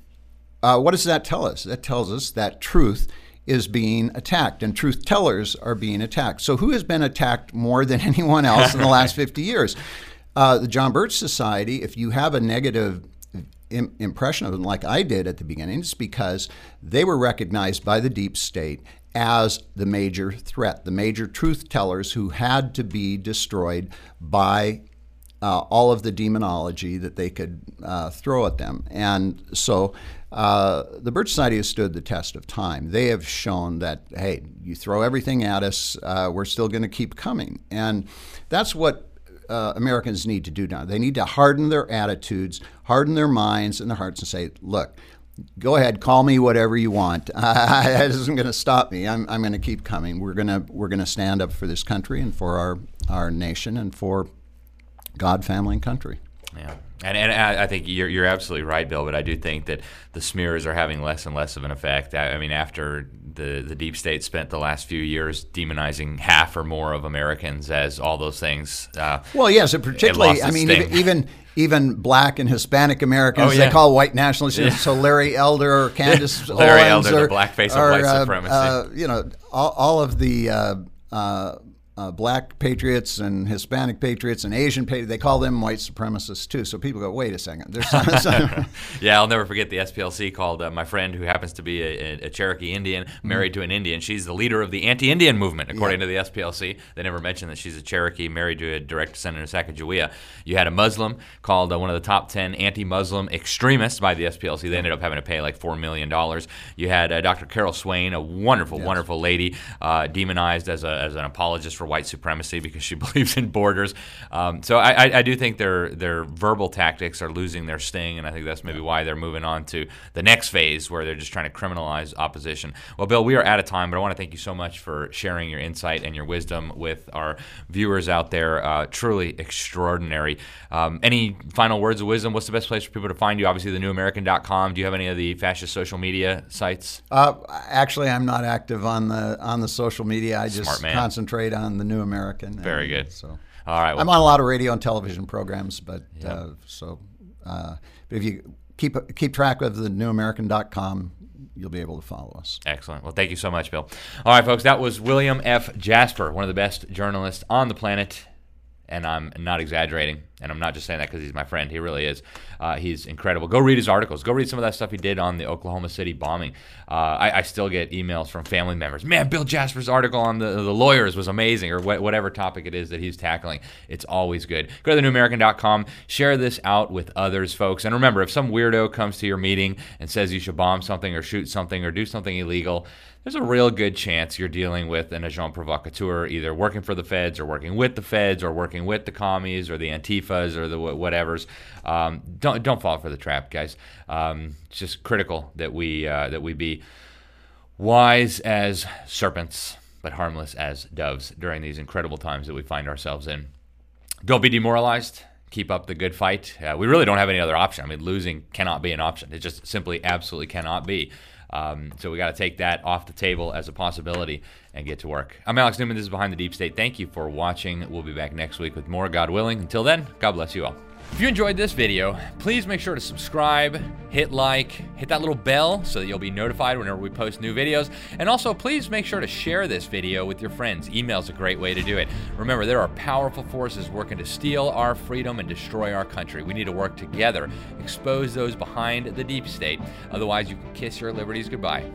uh, 0.65 0.79
what 0.79 0.91
does 0.91 1.03
that 1.03 1.23
tell 1.23 1.45
us? 1.45 1.63
That 1.63 1.83
tells 1.83 2.11
us 2.11 2.31
that 2.31 2.59
truth 2.59 3.07
is 3.45 3.67
being 3.67 4.09
attacked 4.15 4.63
and 4.63 4.75
truth 4.75 5.05
tellers 5.05 5.55
are 5.57 5.75
being 5.75 6.01
attacked. 6.01 6.41
So, 6.41 6.57
who 6.57 6.71
has 6.71 6.83
been 6.83 7.03
attacked 7.03 7.53
more 7.53 7.85
than 7.85 8.01
anyone 8.11 8.45
else 8.45 8.73
in 8.73 8.81
the 8.81 8.87
last 8.87 9.15
50 9.15 9.43
years? 9.43 9.75
Uh, 10.35 10.57
the 10.57 10.67
John 10.67 10.91
Birch 10.91 11.15
Society, 11.15 11.83
if 11.83 11.95
you 11.95 12.09
have 12.09 12.33
a 12.33 12.41
negative 12.41 13.05
Im- 13.69 13.95
impression 13.99 14.47
of 14.47 14.53
them, 14.53 14.63
like 14.63 14.83
I 14.83 15.03
did 15.03 15.27
at 15.27 15.37
the 15.37 15.43
beginning, 15.43 15.81
it's 15.81 15.93
because 15.93 16.49
they 16.81 17.03
were 17.03 17.17
recognized 17.17 17.85
by 17.85 17.99
the 17.99 18.09
deep 18.09 18.35
state 18.35 18.81
as 19.13 19.61
the 19.75 19.85
major 19.85 20.31
threat, 20.31 20.83
the 20.83 20.91
major 20.91 21.27
truth 21.27 21.69
tellers 21.69 22.13
who 22.13 22.29
had 22.29 22.73
to 22.73 22.83
be 22.83 23.17
destroyed 23.17 23.91
by 24.19 24.81
uh, 25.41 25.59
all 25.59 25.91
of 25.91 26.01
the 26.01 26.11
demonology 26.11 26.97
that 26.97 27.15
they 27.15 27.29
could 27.29 27.61
uh, 27.83 28.09
throw 28.09 28.47
at 28.47 28.57
them. 28.57 28.83
And 28.89 29.43
so 29.53 29.93
uh, 30.35 30.83
the 30.99 31.13
Birch 31.13 31.29
Society 31.29 31.55
has 31.55 31.69
stood 31.69 31.93
the 31.93 32.01
test 32.01 32.35
of 32.35 32.45
time. 32.45 32.91
They 32.91 33.07
have 33.07 33.25
shown 33.25 33.79
that, 33.79 34.03
hey, 34.15 34.41
you 34.61 34.75
throw 34.75 35.01
everything 35.01 35.45
at 35.45 35.63
us, 35.63 35.97
uh, 36.03 36.29
we're 36.31 36.43
still 36.43 36.67
going 36.67 36.81
to 36.81 36.89
keep 36.89 37.15
coming. 37.15 37.63
And 37.71 38.05
that's 38.49 38.75
what 38.75 39.09
uh, 39.47 39.71
Americans 39.77 40.27
need 40.27 40.43
to 40.43 40.51
do 40.51 40.67
now. 40.67 40.83
They 40.83 40.99
need 40.99 41.15
to 41.15 41.23
harden 41.23 41.69
their 41.69 41.89
attitudes, 41.89 42.59
harden 42.83 43.15
their 43.15 43.29
minds 43.29 43.79
and 43.79 43.89
their 43.89 43.95
hearts, 43.95 44.19
and 44.19 44.27
say, 44.27 44.51
look, 44.61 44.97
go 45.57 45.77
ahead, 45.77 46.01
call 46.01 46.23
me 46.23 46.37
whatever 46.37 46.75
you 46.75 46.91
want. 46.91 47.27
that 47.33 48.11
isn't 48.11 48.35
going 48.35 48.45
to 48.45 48.51
stop 48.51 48.91
me. 48.91 49.07
I'm, 49.07 49.25
I'm 49.29 49.39
going 49.39 49.53
to 49.53 49.59
keep 49.59 49.85
coming. 49.85 50.19
We're 50.19 50.33
going 50.33 50.47
to 50.47 50.65
we're 50.67 50.89
going 50.89 50.99
to 50.99 51.05
stand 51.05 51.41
up 51.41 51.53
for 51.53 51.65
this 51.65 51.81
country 51.81 52.19
and 52.19 52.35
for 52.35 52.57
our 52.57 52.79
our 53.09 53.31
nation 53.31 53.77
and 53.77 53.95
for 53.95 54.27
God, 55.17 55.45
family, 55.45 55.75
and 55.75 55.81
country. 55.81 56.19
Yeah. 56.57 56.75
And, 57.03 57.17
and 57.17 57.31
I 57.31 57.67
think 57.67 57.87
you're, 57.87 58.07
you're 58.07 58.25
absolutely 58.25 58.63
right, 58.63 58.87
Bill. 58.87 59.03
But 59.03 59.15
I 59.15 59.21
do 59.21 59.35
think 59.35 59.65
that 59.65 59.81
the 60.13 60.21
smears 60.21 60.65
are 60.65 60.73
having 60.73 61.01
less 61.01 61.25
and 61.25 61.35
less 61.35 61.57
of 61.57 61.63
an 61.63 61.71
effect. 61.71 62.13
I, 62.13 62.31
I 62.31 62.37
mean, 62.37 62.51
after 62.51 63.09
the, 63.33 63.61
the 63.61 63.75
deep 63.75 63.97
state 63.97 64.23
spent 64.23 64.49
the 64.49 64.59
last 64.59 64.87
few 64.87 65.01
years 65.01 65.43
demonizing 65.45 66.19
half 66.19 66.55
or 66.55 66.63
more 66.63 66.93
of 66.93 67.03
Americans 67.03 67.69
as 67.69 67.99
all 67.99 68.17
those 68.17 68.39
things. 68.39 68.87
Uh, 68.97 69.19
well, 69.33 69.51
yes, 69.51 69.73
particularly. 69.73 70.41
I 70.41 70.51
mean, 70.51 70.71
even, 70.71 70.93
even 70.93 71.27
even 71.57 71.95
black 71.95 72.39
and 72.39 72.49
Hispanic 72.49 73.01
Americans. 73.01 73.51
Oh, 73.51 73.51
yeah. 73.51 73.65
They 73.65 73.71
call 73.71 73.93
white 73.93 74.13
nationalists. 74.13 74.59
Yeah. 74.59 74.69
So 74.69 74.93
Larry 74.93 75.35
Elder 75.35 75.85
or 75.85 75.89
Candace 75.95 76.49
Larry 76.49 76.89
Owens 76.89 77.07
Elder, 77.07 77.25
or, 77.25 77.27
the 77.27 77.33
blackface 77.33 77.71
of 77.71 77.77
or, 77.77 77.91
white 77.91 78.03
uh, 78.03 78.19
supremacy. 78.21 78.53
Uh, 78.53 78.87
you 78.93 79.07
know, 79.07 79.29
all, 79.51 79.69
all 79.71 80.01
of 80.01 80.19
the 80.19 80.49
uh, 80.49 81.55
uh 81.97 82.11
black 82.11 82.59
patriots 82.59 83.19
and 83.19 83.47
Hispanic 83.47 83.99
patriots 83.99 84.43
and 84.43 84.53
Asian 84.53 84.85
patriots, 84.85 85.09
they 85.09 85.17
call 85.17 85.39
them 85.39 85.61
white 85.61 85.79
supremacists 85.79 86.47
too. 86.47 86.65
So 86.65 86.77
people 86.77 87.01
go, 87.01 87.11
wait 87.11 87.33
a 87.33 87.39
second. 87.39 87.73
There's 87.73 87.89
some, 87.89 88.05
some 88.19 88.65
yeah, 89.01 89.19
I'll 89.19 89.27
never 89.27 89.45
forget 89.45 89.69
the 89.69 89.77
SPLC 89.77 90.33
called 90.33 90.61
uh, 90.61 90.71
my 90.71 90.83
friend 90.83 91.15
who 91.15 91.23
happens 91.23 91.53
to 91.53 91.61
be 91.61 91.81
a, 91.81 92.25
a 92.25 92.29
Cherokee 92.29 92.73
Indian, 92.73 93.05
mm-hmm. 93.05 93.27
married 93.27 93.53
mm-hmm. 93.53 93.61
to 93.61 93.65
an 93.65 93.71
Indian. 93.71 93.99
She's 93.99 94.25
the 94.25 94.33
leader 94.33 94.61
of 94.61 94.71
the 94.71 94.83
anti-Indian 94.83 95.37
movement, 95.37 95.71
according 95.71 96.01
yeah. 96.01 96.21
to 96.21 96.31
the 96.31 96.41
SPLC. 96.41 96.77
They 96.95 97.03
never 97.03 97.19
mentioned 97.19 97.51
that 97.51 97.57
she's 97.57 97.77
a 97.77 97.81
Cherokee, 97.81 98.27
married 98.27 98.59
to 98.59 98.73
a 98.73 98.79
direct 98.79 99.13
descendant 99.13 99.43
of 99.43 99.49
Sacagawea. 99.49 100.11
You 100.43 100.57
had 100.57 100.67
a 100.67 100.71
Muslim 100.71 101.17
called 101.41 101.71
uh, 101.71 101.79
one 101.79 101.89
of 101.89 101.95
the 101.95 102.05
top 102.05 102.29
10 102.29 102.55
anti-Muslim 102.55 103.29
extremists 103.29 103.99
by 103.99 104.13
the 104.13 104.25
SPLC. 104.25 104.69
They 104.69 104.77
ended 104.77 104.93
up 104.93 105.01
having 105.01 105.17
to 105.17 105.21
pay 105.21 105.41
like 105.41 105.59
$4 105.59 105.79
million. 105.79 106.11
You 106.75 106.89
had 106.89 107.11
uh, 107.11 107.21
Dr. 107.21 107.45
Carol 107.45 107.73
Swain, 107.73 108.13
a 108.13 108.21
wonderful, 108.21 108.79
yes. 108.79 108.87
wonderful 108.87 109.19
lady, 109.19 109.55
uh, 109.81 110.07
demonized 110.07 110.69
as, 110.69 110.83
a, 110.83 111.01
as 111.01 111.15
an 111.15 111.25
apologist 111.25 111.77
for 111.77 111.84
white 111.85 112.07
supremacy 112.07 112.59
because 112.59 112.83
she 112.83 112.95
believes 113.05 113.37
in 113.37 113.49
borders. 113.49 113.93
Um, 114.31 114.63
so 114.63 114.77
I, 114.77 115.19
I, 115.19 115.21
do 115.21 115.35
think 115.35 115.57
their 115.57 115.89
their 115.89 116.23
verbal 116.23 116.69
tactics 116.69 117.21
are 117.21 117.31
losing 117.31 117.65
their 117.65 117.79
sting, 117.79 118.17
and 118.17 118.27
I 118.27 118.31
think 118.31 118.45
that's 118.45 118.63
maybe 118.63 118.79
why 118.79 119.03
they're 119.03 119.15
moving 119.15 119.43
on 119.43 119.65
to 119.65 119.87
the 120.13 120.23
next 120.23 120.49
phase 120.49 120.89
where 120.89 121.05
they're 121.05 121.15
just 121.15 121.31
trying 121.31 121.49
to 121.49 121.55
criminalize 121.55 122.13
opposition. 122.17 122.73
Well, 122.97 123.07
Bill, 123.07 123.23
we 123.23 123.35
are 123.35 123.43
out 123.43 123.59
of 123.59 123.65
time, 123.65 123.91
but 123.91 123.97
I 123.97 123.99
want 123.99 124.11
to 124.11 124.17
thank 124.17 124.31
you 124.31 124.37
so 124.37 124.53
much 124.53 124.79
for 124.79 125.09
sharing 125.11 125.49
your 125.49 125.59
insight 125.59 126.03
and 126.03 126.15
your 126.15 126.25
wisdom 126.25 126.73
with 126.75 127.09
our 127.13 127.37
viewers 127.69 128.09
out 128.09 128.31
there. 128.31 128.63
Uh, 128.63 128.85
truly 128.87 129.35
extraordinary. 129.37 130.37
Um, 130.71 130.99
any 131.03 131.37
final 131.53 131.79
words 131.79 132.01
of 132.01 132.07
wisdom? 132.07 132.33
What's 132.33 132.45
the 132.45 132.51
best 132.51 132.67
place 132.67 132.83
for 132.83 132.91
people 132.91 133.09
to 133.09 133.15
find 133.15 133.39
you? 133.39 133.47
Obviously, 133.47 133.71
thenewamerican.com. 133.71 134.73
Do 134.73 134.79
you 134.79 134.85
have 134.85 134.93
any 134.93 135.07
of 135.07 135.17
the 135.17 135.33
fascist 135.35 135.73
social 135.73 135.97
media 135.97 136.43
sites? 136.49 137.01
Uh, 137.11 137.35
actually, 137.49 138.09
I'm 138.09 138.25
not 138.25 138.43
active 138.43 138.85
on 138.85 139.07
the 139.07 139.37
on 139.39 139.61
the 139.61 139.67
social 139.67 140.05
media. 140.05 140.39
I 140.39 140.49
just 140.49 140.81
concentrate 140.81 141.53
on 141.53 141.74
the 141.77 141.83
New 141.83 142.01
American. 142.01 142.53
Very 142.53 142.87
good. 142.87 143.11
So, 143.11 143.37
all 143.67 143.81
right. 143.81 143.93
Well, 143.93 144.01
I'm 144.01 144.09
on 144.09 144.17
a 144.17 144.23
lot 144.23 144.39
of 144.39 144.45
radio 144.45 144.73
and 144.73 144.81
television 144.81 145.25
programs, 145.25 145.79
but 145.79 146.03
yeah. 146.19 146.33
uh, 146.33 146.49
so 146.65 146.99
uh, 147.45 147.75
but 148.09 148.17
if 148.17 148.23
you 148.23 148.55
keep 148.77 149.15
keep 149.15 149.33
track 149.33 149.61
of 149.61 149.75
the 149.77 149.89
newamerican.com, 149.89 151.11
you'll 151.55 151.69
be 151.69 151.81
able 151.81 151.99
to 151.99 152.05
follow 152.05 152.35
us. 152.39 152.59
Excellent. 152.65 153.03
Well, 153.03 153.13
thank 153.13 153.29
you 153.29 153.35
so 153.35 153.51
much, 153.51 153.71
Bill. 153.71 153.89
All 154.25 154.33
right, 154.33 154.45
folks, 154.45 154.63
that 154.63 154.79
was 154.79 154.99
William 154.99 155.41
F. 155.43 155.75
Jasper, 155.77 156.31
one 156.31 156.43
of 156.43 156.47
the 156.47 156.53
best 156.53 156.89
journalists 156.89 157.43
on 157.49 157.67
the 157.67 157.75
planet 157.75 158.25
and 158.87 159.05
I'm 159.05 159.31
not 159.37 159.59
exaggerating. 159.59 160.23
And 160.41 160.51
I'm 160.51 160.59
not 160.59 160.73
just 160.73 160.85
saying 160.85 160.99
that 160.99 161.09
because 161.09 161.23
he's 161.23 161.33
my 161.33 161.45
friend. 161.45 161.71
He 161.71 161.79
really 161.79 162.05
is. 162.05 162.21
Uh, 162.59 162.75
he's 162.75 163.05
incredible. 163.05 163.47
Go 163.47 163.57
read 163.57 163.77
his 163.77 163.87
articles. 163.87 164.21
Go 164.21 164.33
read 164.33 164.49
some 164.49 164.59
of 164.59 164.63
that 164.63 164.75
stuff 164.75 164.91
he 164.91 164.97
did 164.97 165.17
on 165.17 165.37
the 165.37 165.45
Oklahoma 165.45 165.87
City 165.87 166.11
bombing. 166.11 166.51
Uh, 166.89 166.93
I, 166.93 167.37
I, 167.37 167.41
still 167.41 167.69
get 167.69 167.91
emails 167.91 168.27
from 168.27 168.43
family 168.43 168.75
members. 168.75 169.05
Man, 169.05 169.29
Bill 169.29 169.45
Jasper's 169.45 169.87
article 169.87 170.19
on 170.19 170.39
the, 170.39 170.51
the 170.51 170.73
lawyers 170.73 171.15
was 171.15 171.27
amazing, 171.27 171.71
or 171.71 171.79
wh- 171.79 172.01
whatever 172.01 172.29
topic 172.29 172.65
it 172.65 172.75
is 172.75 172.89
that 172.89 172.99
he's 172.99 173.17
tackling. 173.17 173.61
It's 173.87 174.05
always 174.05 174.45
good. 174.45 174.69
Go 174.83 174.95
to 174.95 175.01
thenewamerican.com. 175.01 175.85
Share 176.07 176.37
this 176.37 176.59
out 176.63 176.91
with 176.91 177.11
others, 177.15 177.53
folks. 177.53 177.85
And 177.85 177.95
remember, 177.95 178.21
if 178.21 178.29
some 178.29 178.51
weirdo 178.51 178.91
comes 178.91 179.17
to 179.19 179.27
your 179.27 179.37
meeting 179.37 179.77
and 179.99 180.09
says 180.09 180.33
you 180.33 180.39
should 180.39 180.57
bomb 180.57 180.81
something 180.81 181.15
or 181.15 181.21
shoot 181.21 181.47
something 181.47 181.83
or 181.83 181.91
do 181.91 182.05
something 182.05 182.37
illegal, 182.37 182.85
there's 183.25 183.35
a 183.35 183.41
real 183.41 183.71
good 183.71 183.95
chance 183.95 184.37
you're 184.37 184.47
dealing 184.47 184.87
with 184.87 185.11
an 185.11 185.25
agent 185.25 185.55
provocateur, 185.55 186.27
either 186.27 186.53
working 186.53 186.83
for 186.83 186.93
the 186.93 187.03
feds 187.03 187.39
or 187.39 187.45
working 187.45 187.75
with 187.75 187.95
the 187.95 188.03
feds 188.03 188.43
or 188.43 188.51
working 188.51 188.85
with 188.85 189.05
the 189.05 189.11
commies 189.11 189.67
or 189.67 189.79
the 189.79 189.89
antifas 189.89 190.55
or 190.55 190.67
the 190.67 190.77
whatevers. 190.77 191.47
Um, 191.83 192.21
don't 192.39 192.61
don't 192.61 192.79
fall 192.79 192.99
for 192.99 193.09
the 193.09 193.17
trap, 193.17 193.49
guys. 193.49 193.77
Um, 194.07 194.55
it's 194.69 194.77
just 194.77 195.01
critical 195.01 195.51
that 195.55 195.73
we 195.73 196.07
uh, 196.07 196.29
that 196.29 196.43
we 196.43 196.53
be 196.53 196.83
wise 197.79 198.39
as 198.41 198.85
serpents, 199.07 199.77
but 200.03 200.13
harmless 200.13 200.53
as 200.53 200.83
doves 200.85 201.31
during 201.31 201.63
these 201.63 201.79
incredible 201.79 202.17
times 202.17 202.45
that 202.45 202.53
we 202.53 202.61
find 202.61 202.87
ourselves 202.87 203.25
in. 203.25 203.47
Don't 204.23 204.41
be 204.41 204.49
demoralized 204.49 205.23
keep 205.55 205.71
up 205.71 205.85
the 205.85 205.95
good 205.95 206.13
fight. 206.13 206.57
Uh, 206.61 206.75
we 206.77 206.85
really 206.85 207.05
don't 207.05 207.17
have 207.17 207.29
any 207.29 207.39
other 207.39 207.55
option. 207.55 207.85
I 207.85 207.87
mean, 207.87 208.03
losing 208.03 208.43
cannot 208.51 208.81
be 208.81 208.91
an 208.91 208.99
option. 208.99 209.31
It 209.31 209.39
just 209.39 209.65
simply, 209.65 210.03
absolutely 210.03 210.47
cannot 210.47 210.85
be. 210.85 211.11
Um, 211.51 211.91
so 211.99 212.11
we 212.11 212.17
got 212.17 212.31
to 212.31 212.37
take 212.37 212.57
that 212.57 212.83
off 212.83 213.05
the 213.05 213.13
table 213.13 213.53
as 213.53 213.67
a 213.67 213.71
possibility 213.71 214.41
and 214.73 214.85
get 214.85 214.99
to 214.99 215.07
work. 215.07 215.37
I'm 215.45 215.57
Alex 215.57 215.79
Newman. 215.79 215.95
This 215.95 216.03
is 216.03 216.09
Behind 216.09 216.31
the 216.31 216.37
Deep 216.37 216.53
State. 216.53 216.75
Thank 216.75 216.99
you 216.99 217.07
for 217.07 217.29
watching. 217.29 217.89
We'll 217.89 218.03
be 218.03 218.13
back 218.13 218.33
next 218.33 218.59
week 218.59 218.75
with 218.75 218.87
more, 218.87 219.09
God 219.09 219.29
willing. 219.29 219.59
Until 219.59 219.83
then, 219.83 220.07
God 220.19 220.33
bless 220.33 220.55
you 220.55 220.65
all. 220.65 220.75
If 221.11 221.21
you 221.21 221.29
enjoyed 221.29 221.55
this 221.55 221.71
video, 221.71 222.19
please 222.39 222.67
make 222.67 222.81
sure 222.81 222.93
to 222.93 222.99
subscribe, 222.99 223.81
hit 224.09 224.33
like, 224.33 224.71
hit 224.97 225.07
that 225.07 225.21
little 225.21 225.33
bell 225.33 225.81
so 225.85 226.01
that 226.01 226.07
you'll 226.07 226.19
be 226.19 226.29
notified 226.29 226.77
whenever 226.77 226.97
we 226.97 227.09
post 227.09 227.39
new 227.39 227.55
videos. 227.55 227.89
And 228.19 228.27
also, 228.27 228.53
please 228.53 228.89
make 228.89 229.05
sure 229.05 229.21
to 229.21 229.27
share 229.27 229.65
this 229.65 229.85
video 229.85 230.25
with 230.25 230.41
your 230.41 230.49
friends. 230.49 230.89
Email's 230.89 231.29
a 231.29 231.33
great 231.33 231.57
way 231.57 231.73
to 231.73 231.81
do 231.81 231.97
it. 231.97 232.09
Remember, 232.35 232.65
there 232.65 232.81
are 232.81 232.89
powerful 232.89 233.43
forces 233.43 233.89
working 233.89 234.17
to 234.17 234.25
steal 234.25 234.67
our 234.69 234.93
freedom 234.93 235.39
and 235.39 235.47
destroy 235.47 235.93
our 235.93 236.03
country. 236.03 236.43
We 236.43 236.53
need 236.53 236.65
to 236.65 236.73
work 236.73 236.97
together, 236.97 237.49
expose 237.79 238.33
those 238.33 238.53
behind 238.53 239.15
the 239.15 239.23
deep 239.23 239.47
state. 239.47 239.79
Otherwise, 240.11 240.49
you 240.49 240.57
can 240.57 240.73
kiss 240.73 240.99
your 240.99 241.13
liberties 241.13 241.47
goodbye. 241.47 241.89